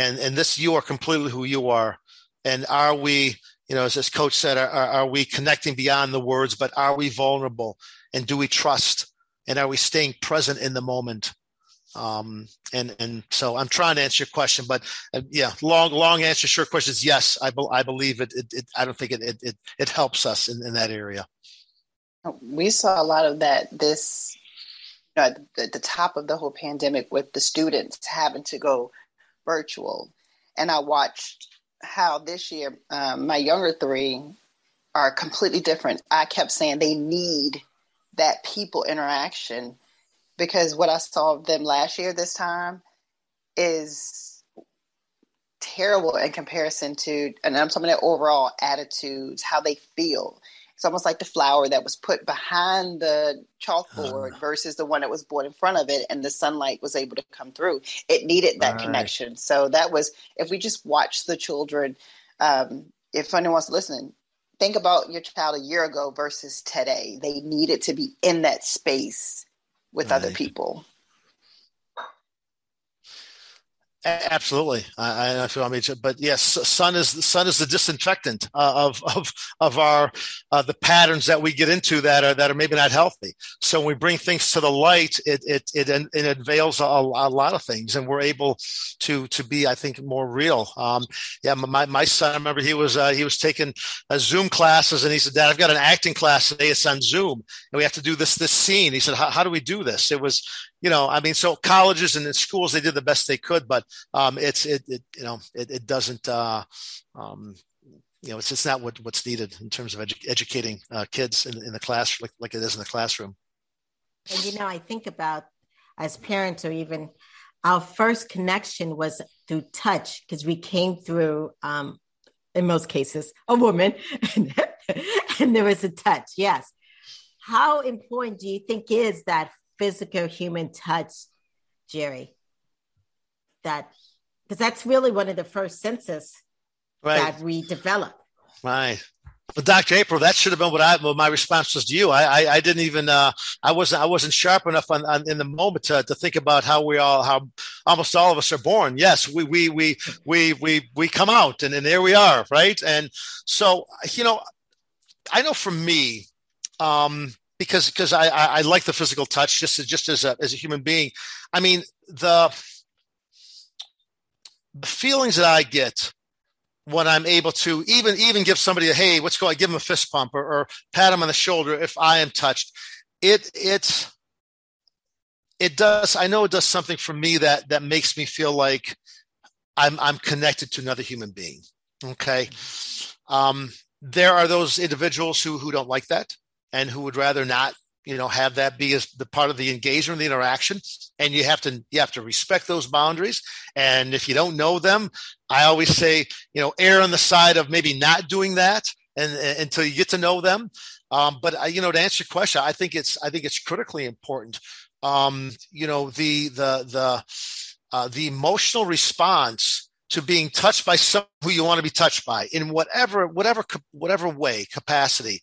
[0.00, 1.98] and and this you are completely who you are.
[2.44, 3.36] And are we
[3.68, 6.96] you know as this coach said are, are we connecting beyond the words but are
[6.96, 7.76] we vulnerable?
[8.14, 9.06] And do we trust?
[9.46, 11.34] And are we staying present in the moment?
[11.94, 14.80] Um, and and so i'm trying to answer your question but
[15.12, 17.36] uh, yeah long long answer short question is yes.
[17.42, 20.24] I, be, I believe it, it, it, i don't think it, it it, it helps
[20.24, 21.26] us in, in that area.
[22.40, 24.36] We saw a lot of that this
[25.16, 28.92] you know, at the top of the whole pandemic with the students having to go
[29.50, 30.12] virtual.
[30.56, 31.48] And I watched
[31.82, 34.22] how this year, um, my younger three,
[34.94, 36.02] are completely different.
[36.08, 37.62] I kept saying they need
[38.16, 39.76] that people interaction
[40.38, 42.82] because what I saw of them last year this time
[43.56, 44.44] is
[45.60, 50.40] terrible in comparison to, and I'm talking about overall attitudes, how they feel.
[50.80, 55.02] It's almost like the flower that was put behind the chalkboard uh, versus the one
[55.02, 57.82] that was brought in front of it, and the sunlight was able to come through.
[58.08, 58.80] It needed that right.
[58.80, 59.36] connection.
[59.36, 61.98] So that was, if we just watch the children,
[62.40, 64.14] um, if anyone's listening,
[64.58, 67.18] think about your child a year ago versus today.
[67.20, 69.44] They needed to be in that space
[69.92, 70.16] with right.
[70.16, 70.86] other people.
[74.02, 78.48] Absolutely, I, I feel I mean, but yes, sun is the sun is the disinfectant
[78.54, 80.10] uh, of of of our
[80.50, 83.34] uh, the patterns that we get into that are that are maybe not healthy.
[83.60, 87.28] So when we bring things to the light, it it it, it unveils a, a
[87.28, 88.56] lot of things, and we're able
[89.00, 90.68] to to be, I think, more real.
[90.78, 91.04] Um,
[91.44, 93.74] yeah, my my son, I remember he was uh, he was taking
[94.08, 96.68] a Zoom classes, and he said, "Dad, I've got an acting class today.
[96.68, 99.50] It's on Zoom, and we have to do this this scene." He said, "How do
[99.50, 100.42] we do this?" It was
[100.80, 103.84] you know, I mean, so colleges and schools they did the best they could, but
[104.14, 106.64] um, it's it, it you know it, it doesn't uh,
[107.14, 107.54] um,
[108.22, 111.46] you know it's it's not what what's needed in terms of edu- educating uh, kids
[111.46, 113.36] in, in the class like, like it is in the classroom.
[114.30, 115.44] And you know, I think about
[115.98, 117.10] as parents or even
[117.62, 121.98] our first connection was through touch because we came through um,
[122.54, 123.94] in most cases a woman
[125.38, 126.72] and there was a touch yes
[127.40, 131.12] how important do you think is that physical human touch,
[131.88, 132.36] Jerry.
[133.64, 133.90] That
[134.44, 136.34] because that's really one of the first senses
[137.02, 137.18] right.
[137.18, 138.12] that we develop.
[138.62, 139.02] Right.
[139.56, 139.96] Well, Dr.
[139.96, 142.10] April, that should have been what I what my response was to you.
[142.10, 145.38] I I, I didn't even uh, I wasn't I wasn't sharp enough on, on, in
[145.38, 147.48] the moment to, to think about how we all how
[147.86, 148.98] almost all of us are born.
[148.98, 152.80] Yes, we we we we we we come out and, and there we are, right?
[152.86, 153.10] And
[153.46, 154.40] so you know,
[155.32, 156.26] I know for me,
[156.78, 160.34] um, because because I, I, I like the physical touch just as, just as a
[160.40, 161.10] as a human being.
[161.52, 162.50] I mean the
[164.74, 166.10] the feelings that I get
[166.86, 169.50] when I'm able to even even give somebody a hey, what's going?
[169.50, 169.58] On?
[169.58, 172.30] Give them a fist pump or, or pat them on the shoulder if I am
[172.30, 172.72] touched.
[173.20, 174.10] It it
[175.58, 176.16] it does.
[176.16, 178.96] I know it does something for me that that makes me feel like
[179.76, 181.60] I'm I'm connected to another human being.
[182.02, 182.48] Okay.
[183.28, 183.70] Um,
[184.00, 186.34] there are those individuals who who don't like that
[186.72, 189.70] and who would rather not you know have that be as the part of the
[189.70, 190.80] engagement the interaction.
[191.18, 193.42] And you have to you have to respect those boundaries.
[193.76, 195.10] And if you don't know them
[195.48, 198.84] i always say you know err on the side of maybe not doing that
[199.16, 200.70] and, and until you get to know them.
[201.10, 203.58] Um, but I, you know to answer your question i think it's i think it's
[203.58, 204.60] critically important.
[205.02, 207.24] Um, you know the the the
[207.92, 212.26] uh, the emotional response to being touched by someone who you want to be touched
[212.26, 215.40] by in whatever whatever whatever way capacity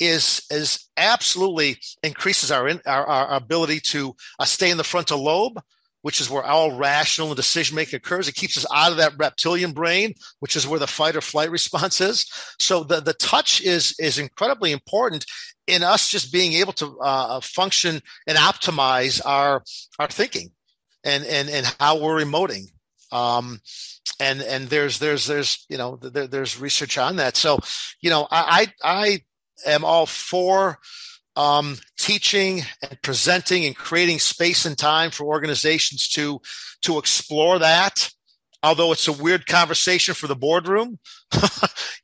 [0.00, 5.60] is is absolutely increases our our, our ability to uh, stay in the frontal lobe
[6.02, 8.28] which is where all rational and decision making occurs.
[8.28, 11.50] It keeps us out of that reptilian brain, which is where the fight or flight
[11.60, 12.26] response is.
[12.58, 15.26] So the, the touch is, is incredibly important
[15.66, 19.62] in us just being able to uh, function and optimize our,
[19.98, 20.50] our thinking
[21.04, 22.64] and, and, and how we're emoting.
[23.12, 23.60] Um,
[24.18, 27.36] and, and there's, there's, there's, you know, there, there's research on that.
[27.36, 27.58] So,
[28.00, 29.20] you know, I, I,
[29.66, 30.78] am all for
[31.36, 36.40] um, teaching and presenting and creating space and time for organizations to
[36.82, 38.10] to explore that
[38.62, 40.98] although it's a weird conversation for the boardroom,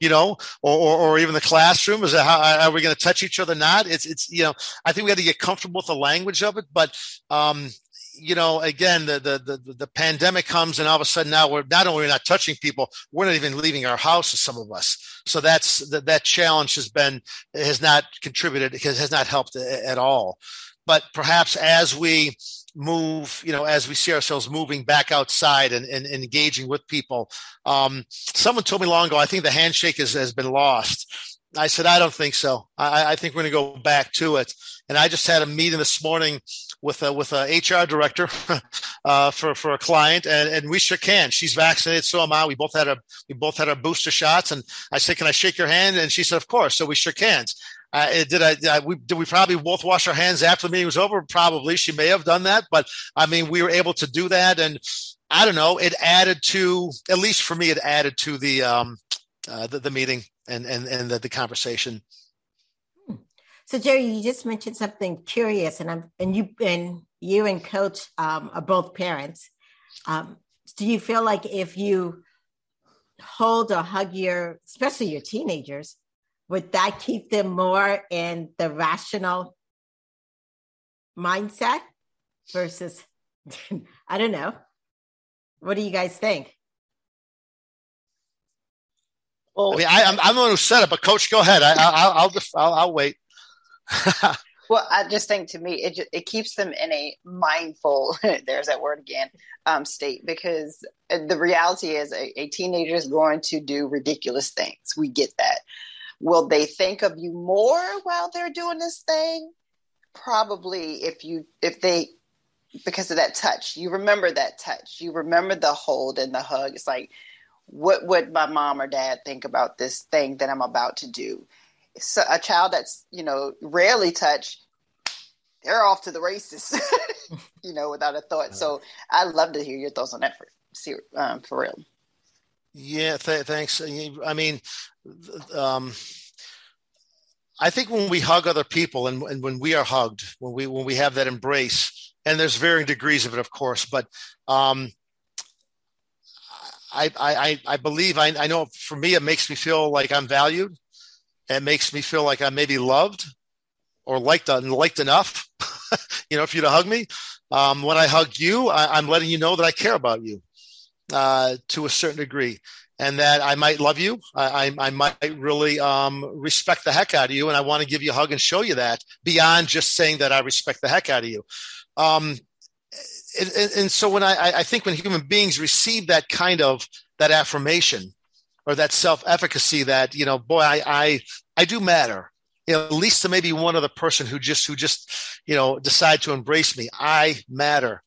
[0.01, 2.05] you know, or, or, or, even the classroom.
[2.05, 3.55] Is that how are we going to touch each other?
[3.55, 3.87] Not.
[3.87, 4.55] It's it's you know.
[4.85, 6.97] I think we got to get comfortable with the language of it, but
[7.31, 7.71] um,
[8.19, 11.49] you know, again, the, the, the the pandemic comes, and all of a sudden now
[11.49, 14.41] we're not only not touching people, we're not even leaving our houses.
[14.41, 17.23] Some of us, so that's that that challenge has been
[17.55, 20.39] has not contributed, has not helped at all.
[20.87, 22.37] But perhaps as we
[22.77, 26.87] move, you know, as we see ourselves moving back outside and, and, and engaging with
[26.87, 27.29] people,
[27.65, 31.13] um, someone told me long ago, I think the handshake has, has been lost.
[31.57, 32.69] I said, I don't think so.
[32.77, 34.53] I, I think we're going to go back to it.
[34.89, 36.41] And I just had a meeting this morning
[36.83, 38.29] with a, with a HR director
[39.05, 41.35] uh, for for a client, and, and we shook hands.
[41.35, 42.47] She's vaccinated, so am I.
[42.47, 42.99] We both had a
[43.29, 44.63] we both had our booster shots, and
[44.93, 47.19] I said, "Can I shake your hand?" And she said, "Of course." So we shook
[47.19, 47.55] hands.
[47.93, 50.87] Uh, did I, I we, did we probably both wash our hands after the meeting
[50.87, 51.23] was over?
[51.23, 51.77] Probably.
[51.77, 54.79] She may have done that, but I mean, we were able to do that, and
[55.31, 55.79] I don't know.
[55.79, 58.99] It added to, at least for me, it added to the um,
[59.49, 62.03] uh, the, the meeting and and and the, the conversation.
[63.77, 68.07] So Jerry, you just mentioned something curious, and I'm and you and you and Coach
[68.17, 69.51] um, are both parents.
[70.07, 70.39] Um,
[70.79, 72.23] do you feel like if you
[73.21, 75.97] hold or hug your, especially your teenagers,
[76.49, 79.55] would that keep them more in the rational
[81.19, 81.81] mindset
[82.55, 83.05] versus,
[84.09, 84.55] I don't know.
[85.59, 86.51] What do you guys think?
[89.55, 91.63] Well, I mean, I, am I'm the one who said it, but coach, go ahead.
[91.63, 93.17] I, I'll, I'll, I'll, I'll wait.
[94.71, 98.17] well, I just think to me, it it keeps them in a mindful.
[98.47, 99.31] there's that word again.
[99.67, 104.95] Um, state because the reality is a, a teenager is going to do ridiculous things.
[104.97, 105.61] We get that.
[106.21, 109.53] Will they think of you more while they're doing this thing?
[110.15, 112.09] Probably if you if they
[112.85, 113.77] because of that touch.
[113.77, 115.01] You remember that touch.
[115.01, 116.75] You remember the hold and the hug.
[116.75, 117.11] It's like,
[117.67, 121.47] what would my mom or dad think about this thing that I'm about to do?
[121.99, 124.61] So a child that's, you know, rarely touched,
[125.63, 126.79] they're off to the races,
[127.63, 128.55] you know, without a thought.
[128.55, 128.81] So
[129.11, 130.47] I'd love to hear your thoughts on that for,
[131.17, 131.79] um, for real.
[132.75, 133.81] Yeah, th- thanks.
[133.81, 134.61] I mean,
[135.55, 135.93] um,
[137.59, 140.67] I think when we hug other people and, and, when we are hugged, when we
[140.67, 144.07] when we have that embrace, and there's varying degrees of it, of course, but
[144.47, 144.93] um,
[146.93, 150.29] I, I I believe I, I know for me it makes me feel like I'm
[150.29, 150.77] valued.
[151.49, 153.25] It makes me feel like I may be loved
[154.05, 155.49] or liked liked enough.
[156.31, 157.07] you know, for you to hug me,
[157.51, 160.43] um, when I hug you, I, am letting you know that I care about you
[161.13, 162.59] uh, to a certain degree
[162.99, 164.21] and that I might love you.
[164.35, 167.83] I, I, I might really um, respect the heck out of you, and I want
[167.83, 170.81] to give you a hug and show you that beyond just saying that I respect
[170.81, 171.45] the heck out of you.
[171.97, 172.37] Um,
[173.39, 176.87] and, and, so when I, I think when human beings receive that kind of
[177.19, 178.15] that affirmation
[178.67, 181.21] or that self-efficacy that you know boy I I,
[181.57, 182.31] I do matter.
[182.67, 185.11] You know, at least to maybe one other person who just who just
[185.47, 186.89] you know decide to embrace me.
[186.93, 188.03] I matter.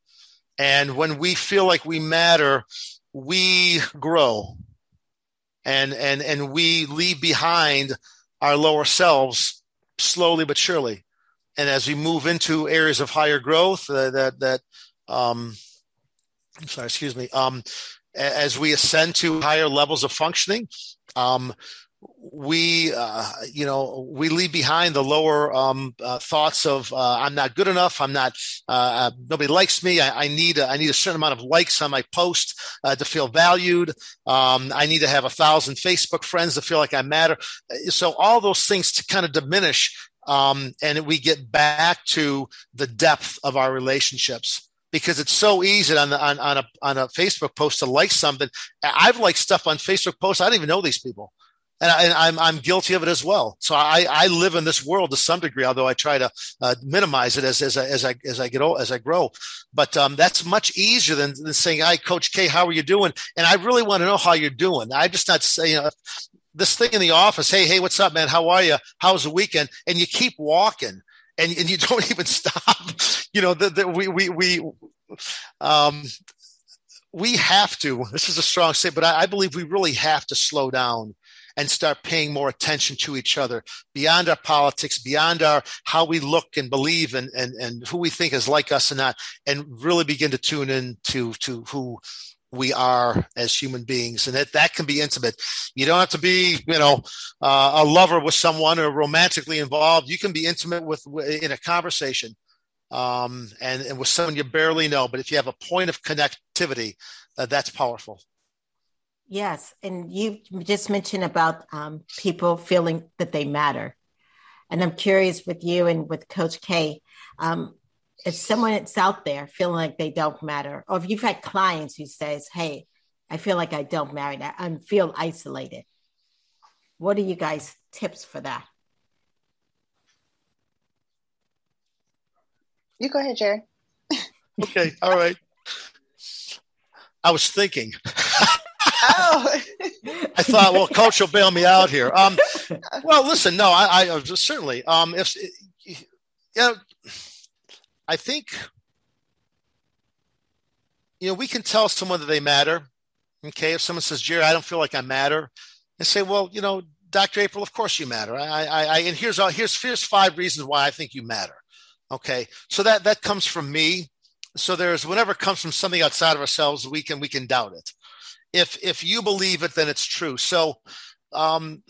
[0.57, 2.65] And when we feel like we matter
[3.13, 4.57] we grow.
[5.65, 7.93] And and and we leave behind
[8.41, 9.61] our lower selves
[9.97, 11.03] slowly but surely.
[11.57, 14.61] And as we move into areas of higher growth uh, that that
[15.07, 15.55] um
[16.59, 17.63] I'm sorry excuse me um
[18.15, 20.67] as we ascend to higher levels of functioning
[21.15, 21.53] um
[22.21, 27.35] we uh, you know we leave behind the lower um, uh, thoughts of uh, I'm
[27.35, 27.99] not good enough.
[27.99, 28.33] I'm not.
[28.67, 29.99] Uh, uh, nobody likes me.
[29.99, 30.57] I, I, need.
[30.57, 33.89] A, I need a certain amount of likes on my post uh, to feel valued.
[34.25, 37.37] Um, I need to have a thousand Facebook friends to feel like I matter.
[37.87, 39.95] So all those things to kind of diminish,
[40.27, 45.97] um, and we get back to the depth of our relationships because it's so easy
[45.97, 48.49] on the, on, on a on a Facebook post to like something.
[48.83, 50.41] I've liked stuff on Facebook posts.
[50.41, 51.31] I don't even know these people
[51.81, 53.57] and, I, am I'm, I'm guilty of it as well.
[53.59, 56.29] So I, I live in this world to some degree, although I try to
[56.61, 59.31] uh, minimize it as as I, as I as I get old, as I grow.
[59.73, 63.13] But um, that's much easier than, than saying, "Hi, Coach K, how are you doing?"
[63.37, 64.89] And I really want to know how you're doing.
[64.93, 65.73] I'm just not saying.
[65.73, 65.89] You know,
[66.55, 68.27] this thing in the office, hey, hey, what's up, man?
[68.27, 68.75] How are you?
[68.97, 69.69] How's the weekend?
[69.87, 71.01] And you keep walking,
[71.39, 72.77] and, and you don't even stop.
[73.33, 74.71] You know, the, the, we we we
[75.61, 76.03] um,
[77.11, 78.05] we have to.
[78.11, 81.15] This is a strong statement, but I, I believe we really have to slow down
[81.57, 83.63] and start paying more attention to each other
[83.93, 88.09] beyond our politics, beyond our how we look and believe and and, and who we
[88.09, 89.15] think is like us and not,
[89.47, 91.97] and really begin to tune in to to who
[92.51, 95.35] we are as human beings and that that can be intimate.
[95.75, 97.03] You don't have to be you know
[97.41, 100.09] uh, a lover with someone or romantically involved.
[100.09, 101.05] You can be intimate with
[101.41, 102.35] in a conversation
[102.91, 105.07] um, and, and with someone you barely know.
[105.07, 106.95] But if you have a point of connectivity
[107.39, 108.21] uh, that's powerful.
[109.29, 113.95] Yes, and you just mentioned about um, people feeling that they matter,
[114.69, 117.01] and I'm curious with you and with Coach K.
[117.37, 117.75] Um,
[118.25, 121.95] if someone that's out there feeling like they don't matter, or if you've had clients
[121.95, 122.85] who says, "Hey,
[123.29, 125.83] I feel like I don't matter, I feel isolated,"
[126.97, 128.65] what are you guys' tips for that?
[132.99, 133.63] You go ahead, Jerry.
[134.63, 135.37] okay, all right.
[137.23, 137.93] I was thinking.
[139.03, 139.61] oh.
[140.39, 142.11] I thought, well, coach will bail me out here.
[142.13, 142.37] Um,
[143.03, 145.35] well, listen, no, I, I certainly, um, if,
[145.85, 145.95] you
[146.55, 146.75] know,
[148.09, 148.47] I think,
[151.19, 152.83] you know, we can tell someone that they matter.
[153.45, 153.73] Okay.
[153.73, 155.49] If someone says, Jerry, I don't feel like I matter,
[155.99, 157.39] and say, well, you know, Dr.
[157.39, 158.35] April, of course you matter.
[158.35, 161.55] I, I, I and here's, all, here's, here's five reasons why I think you matter.
[162.11, 162.47] Okay.
[162.69, 164.09] So that, that comes from me.
[164.57, 167.91] So there's whenever comes from something outside of ourselves, we can, we can doubt it
[168.53, 170.37] if if you believe it, then it's true.
[170.37, 170.75] So
[171.33, 171.83] um,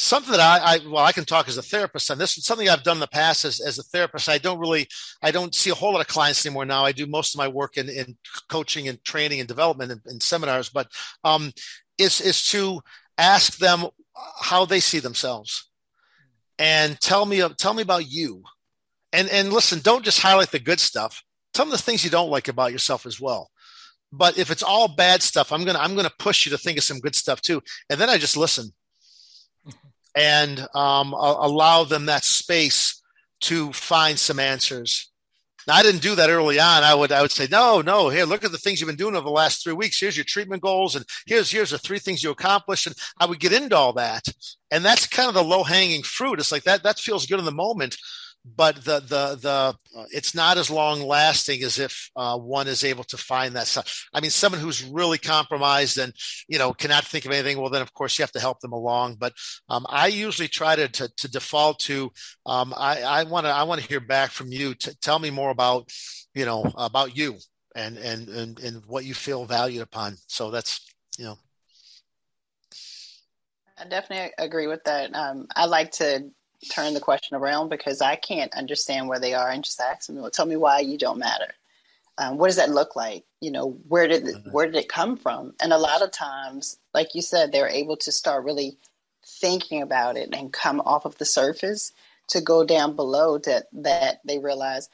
[0.00, 2.68] something that I, I, well i can talk as a therapist and this is something
[2.68, 4.86] i've done in the past as, as a therapist i don't really
[5.22, 7.48] i don't see a whole lot of clients anymore now i do most of my
[7.48, 8.16] work in, in
[8.48, 10.88] coaching and training and development and, and seminars but
[11.24, 11.52] um,
[11.98, 12.80] is is to
[13.18, 13.86] ask them
[14.40, 15.70] how they see themselves
[16.58, 18.42] and tell me tell me about you.
[19.12, 21.22] And and listen, don't just highlight the good stuff.
[21.54, 23.50] Tell them the things you don't like about yourself as well.
[24.12, 26.84] But if it's all bad stuff, I'm gonna I'm gonna push you to think of
[26.84, 27.62] some good stuff too.
[27.90, 28.72] And then I just listen
[30.16, 33.02] and um, allow them that space
[33.42, 35.10] to find some answers.
[35.66, 36.84] Now, I didn't do that early on.
[36.84, 39.16] I would I would say, no, no, here, look at the things you've been doing
[39.16, 39.98] over the last three weeks.
[40.00, 42.86] Here's your treatment goals, and here's here's the three things you accomplished.
[42.86, 44.24] And I would get into all that.
[44.70, 46.38] And that's kind of the low hanging fruit.
[46.38, 47.96] It's like that that feels good in the moment
[48.54, 52.84] but the the the uh, it's not as long lasting as if uh, one is
[52.84, 53.76] able to find that.
[54.12, 56.12] I mean, someone who's really compromised and
[56.48, 57.58] you know cannot think of anything.
[57.58, 59.16] Well, then of course you have to help them along.
[59.16, 59.32] But
[59.68, 62.12] um, I usually try to to, to default to
[62.44, 64.74] um, I want to I want to hear back from you.
[64.74, 65.90] To tell me more about
[66.34, 67.38] you know about you
[67.74, 70.16] and and and and what you feel valued upon.
[70.28, 70.86] So that's
[71.18, 71.38] you know.
[73.78, 75.14] I definitely agree with that.
[75.14, 76.30] Um, I like to
[76.68, 80.16] turn the question around because I can't understand where they are and just ask them,
[80.16, 81.54] well, tell me why you don't matter.
[82.18, 83.24] Um, what does that look like?
[83.40, 84.50] You know, where did it, mm-hmm.
[84.50, 85.54] where did it come from?
[85.60, 88.78] And a lot of times, like you said, they're able to start really
[89.24, 91.92] thinking about it and come off of the surface
[92.28, 94.88] to go down below that that they realize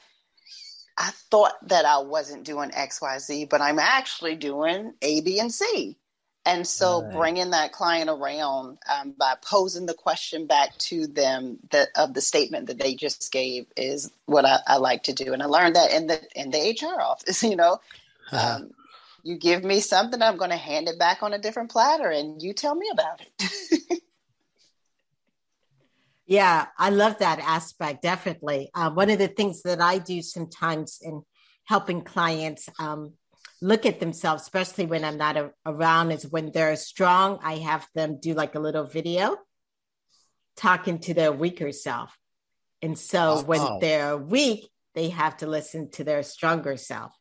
[0.97, 5.39] I thought that I wasn't doing X, Y, Z, but I'm actually doing A, B,
[5.39, 5.97] and C.
[6.45, 7.13] And so right.
[7.13, 12.21] bringing that client around um, by posing the question back to them that of the
[12.21, 15.31] statement that they just gave is what I, I, like to do.
[15.31, 17.79] And I learned that in the in the HR office, you know.
[18.31, 18.55] Uh-huh.
[18.57, 18.71] Um,
[19.23, 22.41] you give me something, I'm going to hand it back on a different platter and
[22.41, 24.01] you tell me about it.
[26.25, 28.69] yeah, I love that aspect, definitely.
[28.75, 31.23] Uh, one of the things that I do sometimes in
[31.63, 33.13] helping clients um,
[33.63, 37.87] look at themselves, especially when I'm not a, around, is when they're strong, I have
[37.95, 39.37] them do like a little video
[40.57, 42.15] talking to their weaker self.
[42.81, 43.77] And so oh, when oh.
[43.79, 47.13] they're weak, they have to listen to their stronger self.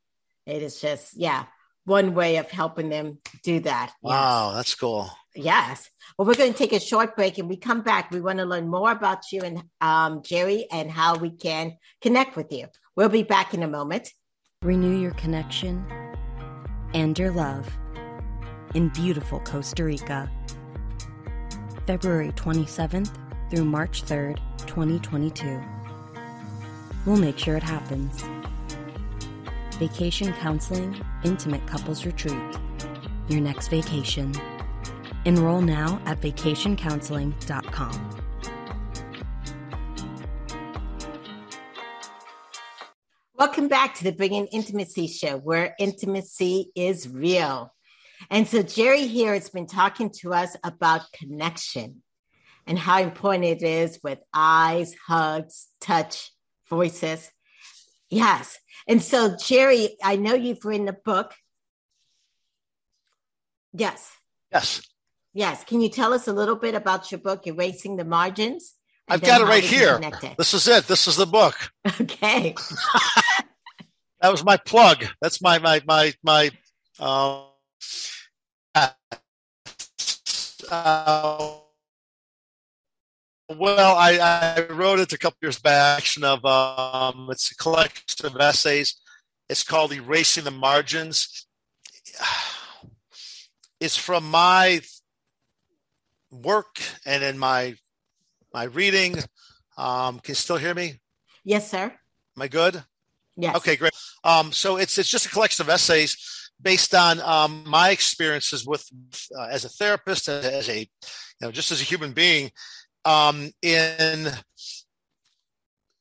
[0.44, 1.44] It is just, yeah,
[1.84, 3.92] one way of helping them do that.
[4.02, 4.56] Wow, yes.
[4.56, 5.10] that's cool.
[5.34, 5.88] Yes.
[6.18, 8.10] Well, we're going to take a short break and we come back.
[8.10, 12.36] We want to learn more about you and um, Jerry and how we can connect
[12.36, 12.66] with you.
[12.96, 14.10] We'll be back in a moment.
[14.60, 15.86] Renew your connection
[16.94, 17.68] and your love
[18.74, 20.30] in beautiful Costa Rica.
[21.86, 23.10] February 27th
[23.50, 25.60] through March 3rd, 2022.
[27.04, 28.22] We'll make sure it happens.
[29.78, 32.56] Vacation Counseling Intimate Couples Retreat.
[33.28, 34.32] Your next vacation.
[35.24, 38.21] Enroll now at vacationcounseling.com.
[43.44, 47.74] Welcome back to the Bringing Intimacy Show, where intimacy is real.
[48.30, 52.04] And so, Jerry here has been talking to us about connection
[52.68, 56.30] and how important it is with eyes, hugs, touch,
[56.70, 57.32] voices.
[58.10, 58.60] Yes.
[58.86, 61.34] And so, Jerry, I know you've written a book.
[63.72, 64.08] Yes.
[64.52, 64.86] Yes.
[65.34, 65.64] Yes.
[65.64, 68.76] Can you tell us a little bit about your book, Erasing the Margins?
[69.12, 70.00] I've got it right here.
[70.38, 70.86] This is it.
[70.86, 71.54] This is the book.
[72.00, 72.54] Okay.
[74.20, 75.04] that was my plug.
[75.20, 76.50] That's my my my my.
[76.98, 77.44] Uh,
[80.70, 81.56] uh,
[83.50, 84.18] well, I,
[84.56, 86.04] I, wrote it a couple years back.
[86.22, 88.98] Of um, it's a collection of essays.
[89.50, 91.46] It's called "Erasing the Margins."
[93.80, 94.80] It's from my
[96.30, 97.74] work and in my
[98.52, 99.16] my reading.
[99.76, 101.00] Um, can you still hear me?
[101.44, 101.84] Yes, sir.
[102.36, 102.82] Am I good?
[103.36, 103.56] Yes.
[103.56, 103.92] Okay, great.
[104.24, 108.86] Um, so it's it's just a collection of essays based on um, my experiences with
[109.36, 110.86] uh, as a therapist, as, as, a you
[111.40, 112.50] know, just as a human being,
[113.04, 114.28] um, in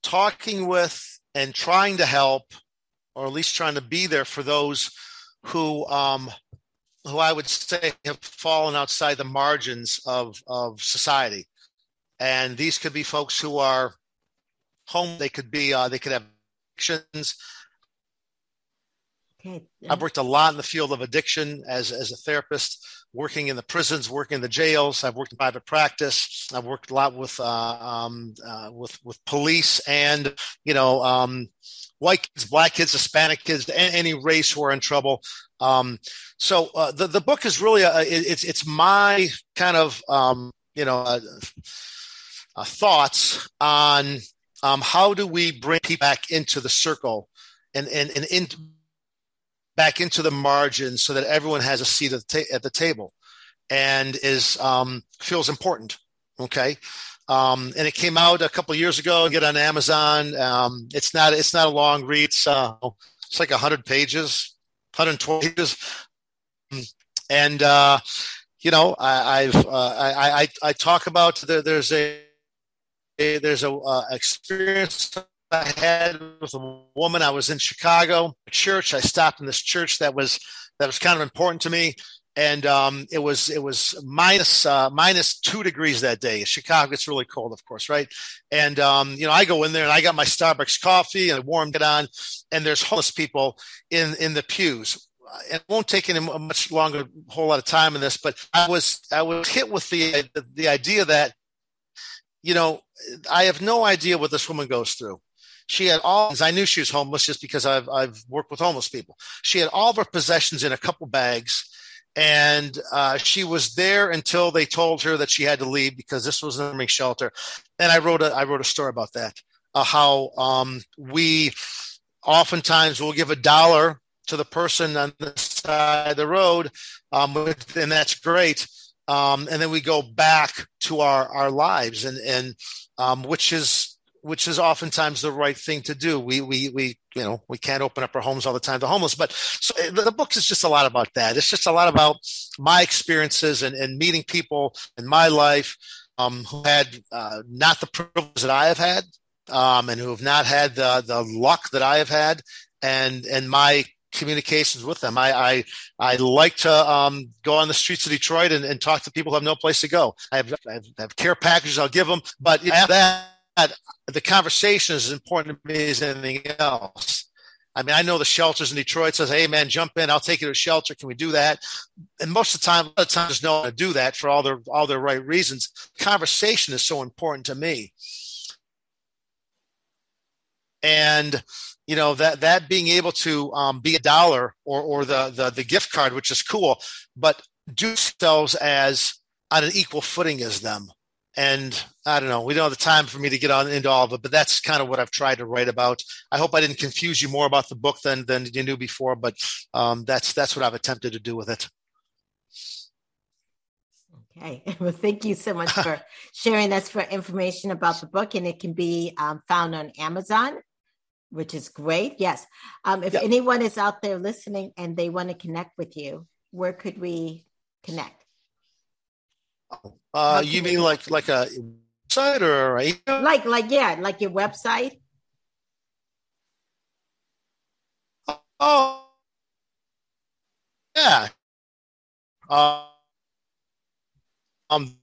[0.03, 2.43] talking with and trying to help,
[3.15, 4.91] or at least trying to be there for those
[5.45, 6.29] who um,
[7.07, 11.47] who I would say have fallen outside the margins of of society
[12.21, 13.95] and these could be folks who are
[14.87, 15.17] home.
[15.17, 16.23] They could be uh, they could have
[16.77, 17.35] addictions.
[19.43, 19.65] Okay.
[19.89, 23.55] I've worked a lot in the field of addiction as as a therapist, working in
[23.55, 25.03] the prisons, working in the jails.
[25.03, 26.47] I've worked in private practice.
[26.53, 30.31] I've worked a lot with uh, um, uh, with with police and
[30.63, 31.49] you know um,
[31.97, 35.23] white kids, black kids, Hispanic kids, any race who are in trouble.
[35.59, 35.97] Um,
[36.37, 40.85] so uh, the the book is really a, it's it's my kind of um, you
[40.85, 41.19] know
[42.55, 44.19] uh, thoughts on
[44.63, 47.29] um, how do we bring people back into the circle
[47.73, 48.47] and and, and in,
[49.75, 52.69] back into the margins so that everyone has a seat at the, ta- at the
[52.69, 53.13] table
[53.69, 55.97] and is um, feels important
[56.41, 56.77] Okay.
[57.27, 59.29] Um, and it came out a couple years ago.
[59.29, 60.35] Get on Amazon.
[60.35, 62.25] Um, it's not it's not a long read.
[62.25, 64.55] It's, it's like hundred pages,
[64.95, 65.77] 120 pages.
[67.29, 67.99] And uh,
[68.59, 72.19] you know, I, have uh, I, I, I talk about the, there's a
[73.17, 75.15] there's a uh, experience
[75.51, 77.21] I had with a woman.
[77.21, 78.93] I was in Chicago church.
[78.93, 80.39] I stopped in this church that was
[80.79, 81.95] that was kind of important to me
[82.35, 86.43] and um, it was it was minus, uh, minus two degrees that day.
[86.43, 88.07] Chicago gets really cold, of course, right?
[88.51, 91.39] And um, you know, I go in there and I got my Starbucks coffee and
[91.39, 92.07] I warmed it on,
[92.51, 93.57] and there's homeless people
[93.89, 95.07] in in the pews.
[95.49, 99.01] It won't take any much longer, whole lot of time in this, but I was
[99.11, 101.33] I was hit with the, the idea that,
[102.43, 102.81] you know,
[103.29, 105.19] I have no idea what this woman goes through.
[105.67, 106.33] She had all.
[106.41, 109.17] I knew she was homeless just because I've I've worked with homeless people.
[109.41, 111.69] She had all of her possessions in a couple bags
[112.15, 116.25] and uh, she was there until they told her that she had to leave because
[116.25, 117.31] this was an army shelter.
[117.79, 119.39] And I wrote a I wrote a story about that,
[119.73, 121.53] uh, how um, we
[122.25, 126.71] oftentimes will give a dollar to the person on the side of the road,
[127.11, 127.35] um,
[127.75, 128.67] and that's great.
[129.07, 132.55] Um, and then we go back to our our lives, and and
[133.01, 136.19] um, which is which is oftentimes the right thing to do.
[136.19, 138.85] We, we, we, you know, we can't open up our homes all the time to
[138.85, 141.35] homeless, but so eh, the, the book is just a lot about that.
[141.35, 142.17] It's just a lot about
[142.59, 145.75] my experiences and, and meeting people in my life
[146.19, 149.05] um, who had uh, not the privilege that I have had
[149.49, 152.41] um, and who have not had the, the luck that I have had
[152.83, 155.17] and, and my communications with them.
[155.17, 155.63] I, I,
[155.99, 159.31] I like to um, go on the streets of Detroit and, and, talk to people
[159.31, 160.15] who have no place to go.
[160.31, 163.73] I have, I have, care packages I'll give them, but after that,
[164.07, 167.25] the conversation is as important to me as anything else.
[167.73, 170.09] I mean, I know the shelters in Detroit says, "Hey, man, jump in.
[170.09, 170.93] I'll take you to a shelter.
[170.93, 171.63] Can we do that?"
[172.19, 174.29] And most of the time, a lot of times, no one to do that for
[174.29, 175.71] all their all their right reasons.
[175.97, 177.93] Conversation is so important to me,
[180.83, 181.43] and
[181.87, 185.49] you know that that being able to um, be a dollar or or the, the
[185.49, 186.81] the gift card, which is cool,
[187.15, 187.41] but
[187.73, 189.15] do themselves as
[189.51, 190.87] on an equal footing as them
[191.37, 192.41] and I don't know.
[192.41, 194.31] We don't have the time for me to get on into all of it, but
[194.31, 196.01] that's kind of what I've tried to write about.
[196.31, 199.15] I hope I didn't confuse you more about the book than than you knew before,
[199.15, 199.35] but
[199.73, 201.69] um, that's that's what I've attempted to do with it.
[204.37, 204.63] Okay.
[204.79, 206.01] Well, thank you so much for
[206.33, 210.59] sharing us for information about the book, and it can be um, found on Amazon,
[211.31, 212.15] which is great.
[212.19, 212.45] Yes.
[212.83, 213.23] Um, if yep.
[213.23, 217.45] anyone is out there listening and they want to connect with you, where could we
[217.83, 218.23] connect?
[220.13, 221.47] Uh, you mean like like a
[222.09, 224.99] website or a like like yeah, like your website?
[228.59, 229.07] Oh,
[230.95, 231.29] yeah.
[232.47, 232.85] Uh,
[234.69, 234.95] um,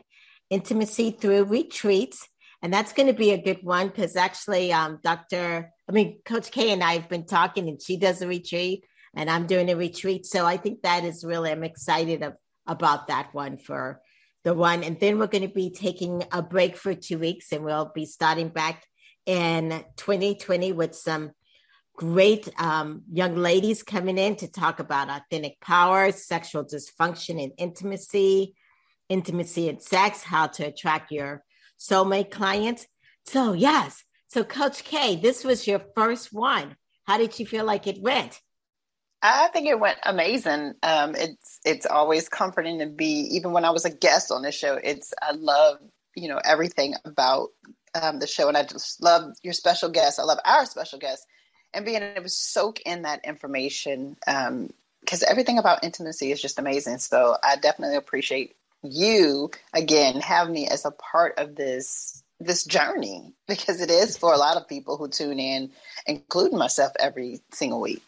[0.49, 2.27] Intimacy Through Retreats.
[2.61, 5.69] And that's going to be a good one because actually, um, Dr.
[5.87, 9.29] I mean, Coach K and I have been talking, and she does a retreat, and
[9.29, 10.25] I'm doing a retreat.
[10.25, 12.33] So, I think that is really, I'm excited of,
[12.67, 14.01] about that one for
[14.43, 14.83] the one.
[14.83, 18.05] And then we're going to be taking a break for two weeks and we'll be
[18.05, 18.83] starting back
[19.25, 21.31] in 2020 with some
[21.95, 28.55] great um, young ladies coming in to talk about authentic power, sexual dysfunction and intimacy,
[29.09, 31.43] intimacy and sex, how to attract your
[31.79, 32.87] soulmate clients.
[33.25, 34.03] So, yes.
[34.27, 36.75] So, Coach K, this was your first one.
[37.05, 38.39] How did you feel like it went?
[39.25, 40.75] I think it went amazing.
[40.83, 44.51] Um, it's it's always comforting to be, even when I was a guest on the
[44.51, 44.77] show.
[44.83, 45.77] It's I love
[46.13, 47.49] you know everything about
[47.99, 50.19] um, the show, and I just love your special guest.
[50.19, 51.25] I love our special guest,
[51.73, 56.59] and being able to soak in that information because um, everything about intimacy is just
[56.59, 56.97] amazing.
[56.97, 63.31] So I definitely appreciate you again having me as a part of this this journey
[63.47, 65.71] because it is for a lot of people who tune in,
[66.05, 68.03] including myself, every single week.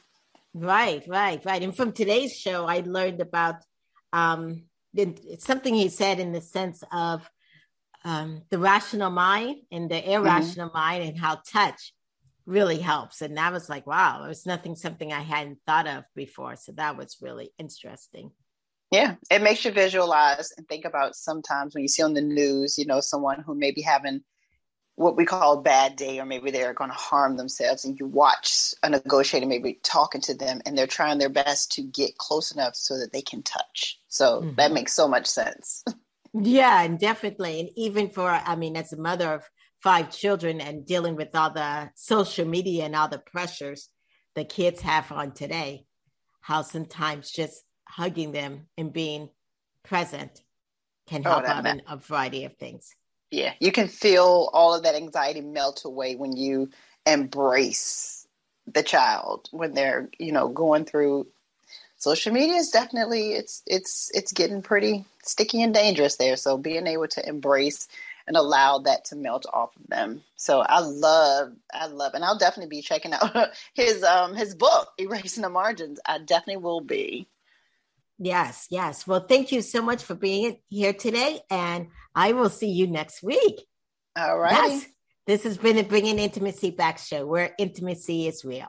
[0.57, 1.61] Right, right, right.
[1.61, 3.55] And from today's show, I learned about
[4.13, 4.63] um,
[5.39, 7.29] something he said in the sense of
[8.05, 10.77] um, the rational mind and the irrational mm-hmm.
[10.77, 11.93] mind, and how touch
[12.45, 13.21] really helps.
[13.21, 16.55] And that was like, wow, it was nothing something I hadn't thought of before.
[16.55, 18.31] So that was really interesting.
[18.91, 22.77] Yeah, it makes you visualize and think about sometimes when you see on the news,
[22.77, 24.21] you know, someone who may be having
[24.95, 28.05] what we call a bad day, or maybe they're going to harm themselves, and you
[28.05, 32.51] watch a negotiator maybe talking to them, and they're trying their best to get close
[32.51, 33.99] enough so that they can touch.
[34.07, 34.55] So mm-hmm.
[34.55, 35.83] that makes so much sense.
[36.37, 39.49] Yeah, and definitely, and even for I mean, as a mother of
[39.81, 43.89] five children and dealing with all the social media and all the pressures
[44.33, 45.85] the kids have on today,
[46.41, 49.29] how sometimes just hugging them and being
[49.83, 50.41] present
[51.07, 52.93] can oh, help oh, out in a variety of things.
[53.31, 56.69] Yeah, you can feel all of that anxiety melt away when you
[57.05, 58.27] embrace
[58.67, 61.27] the child when they're, you know, going through
[61.97, 66.35] social media is definitely it's it's it's getting pretty sticky and dangerous there.
[66.37, 67.87] So being able to embrace
[68.27, 70.23] and allow that to melt off of them.
[70.35, 74.89] So I love, I love, and I'll definitely be checking out his um his book,
[74.99, 75.99] Erasing the Margins.
[76.05, 77.27] I definitely will be.
[78.17, 79.05] Yes, yes.
[79.05, 83.21] Well, thank you so much for being here today, and I will see you next
[83.21, 83.65] week.
[84.15, 84.69] All right.
[84.69, 84.85] Yes.
[85.27, 88.67] This has been the Bringing Intimacy Back show, where intimacy is real.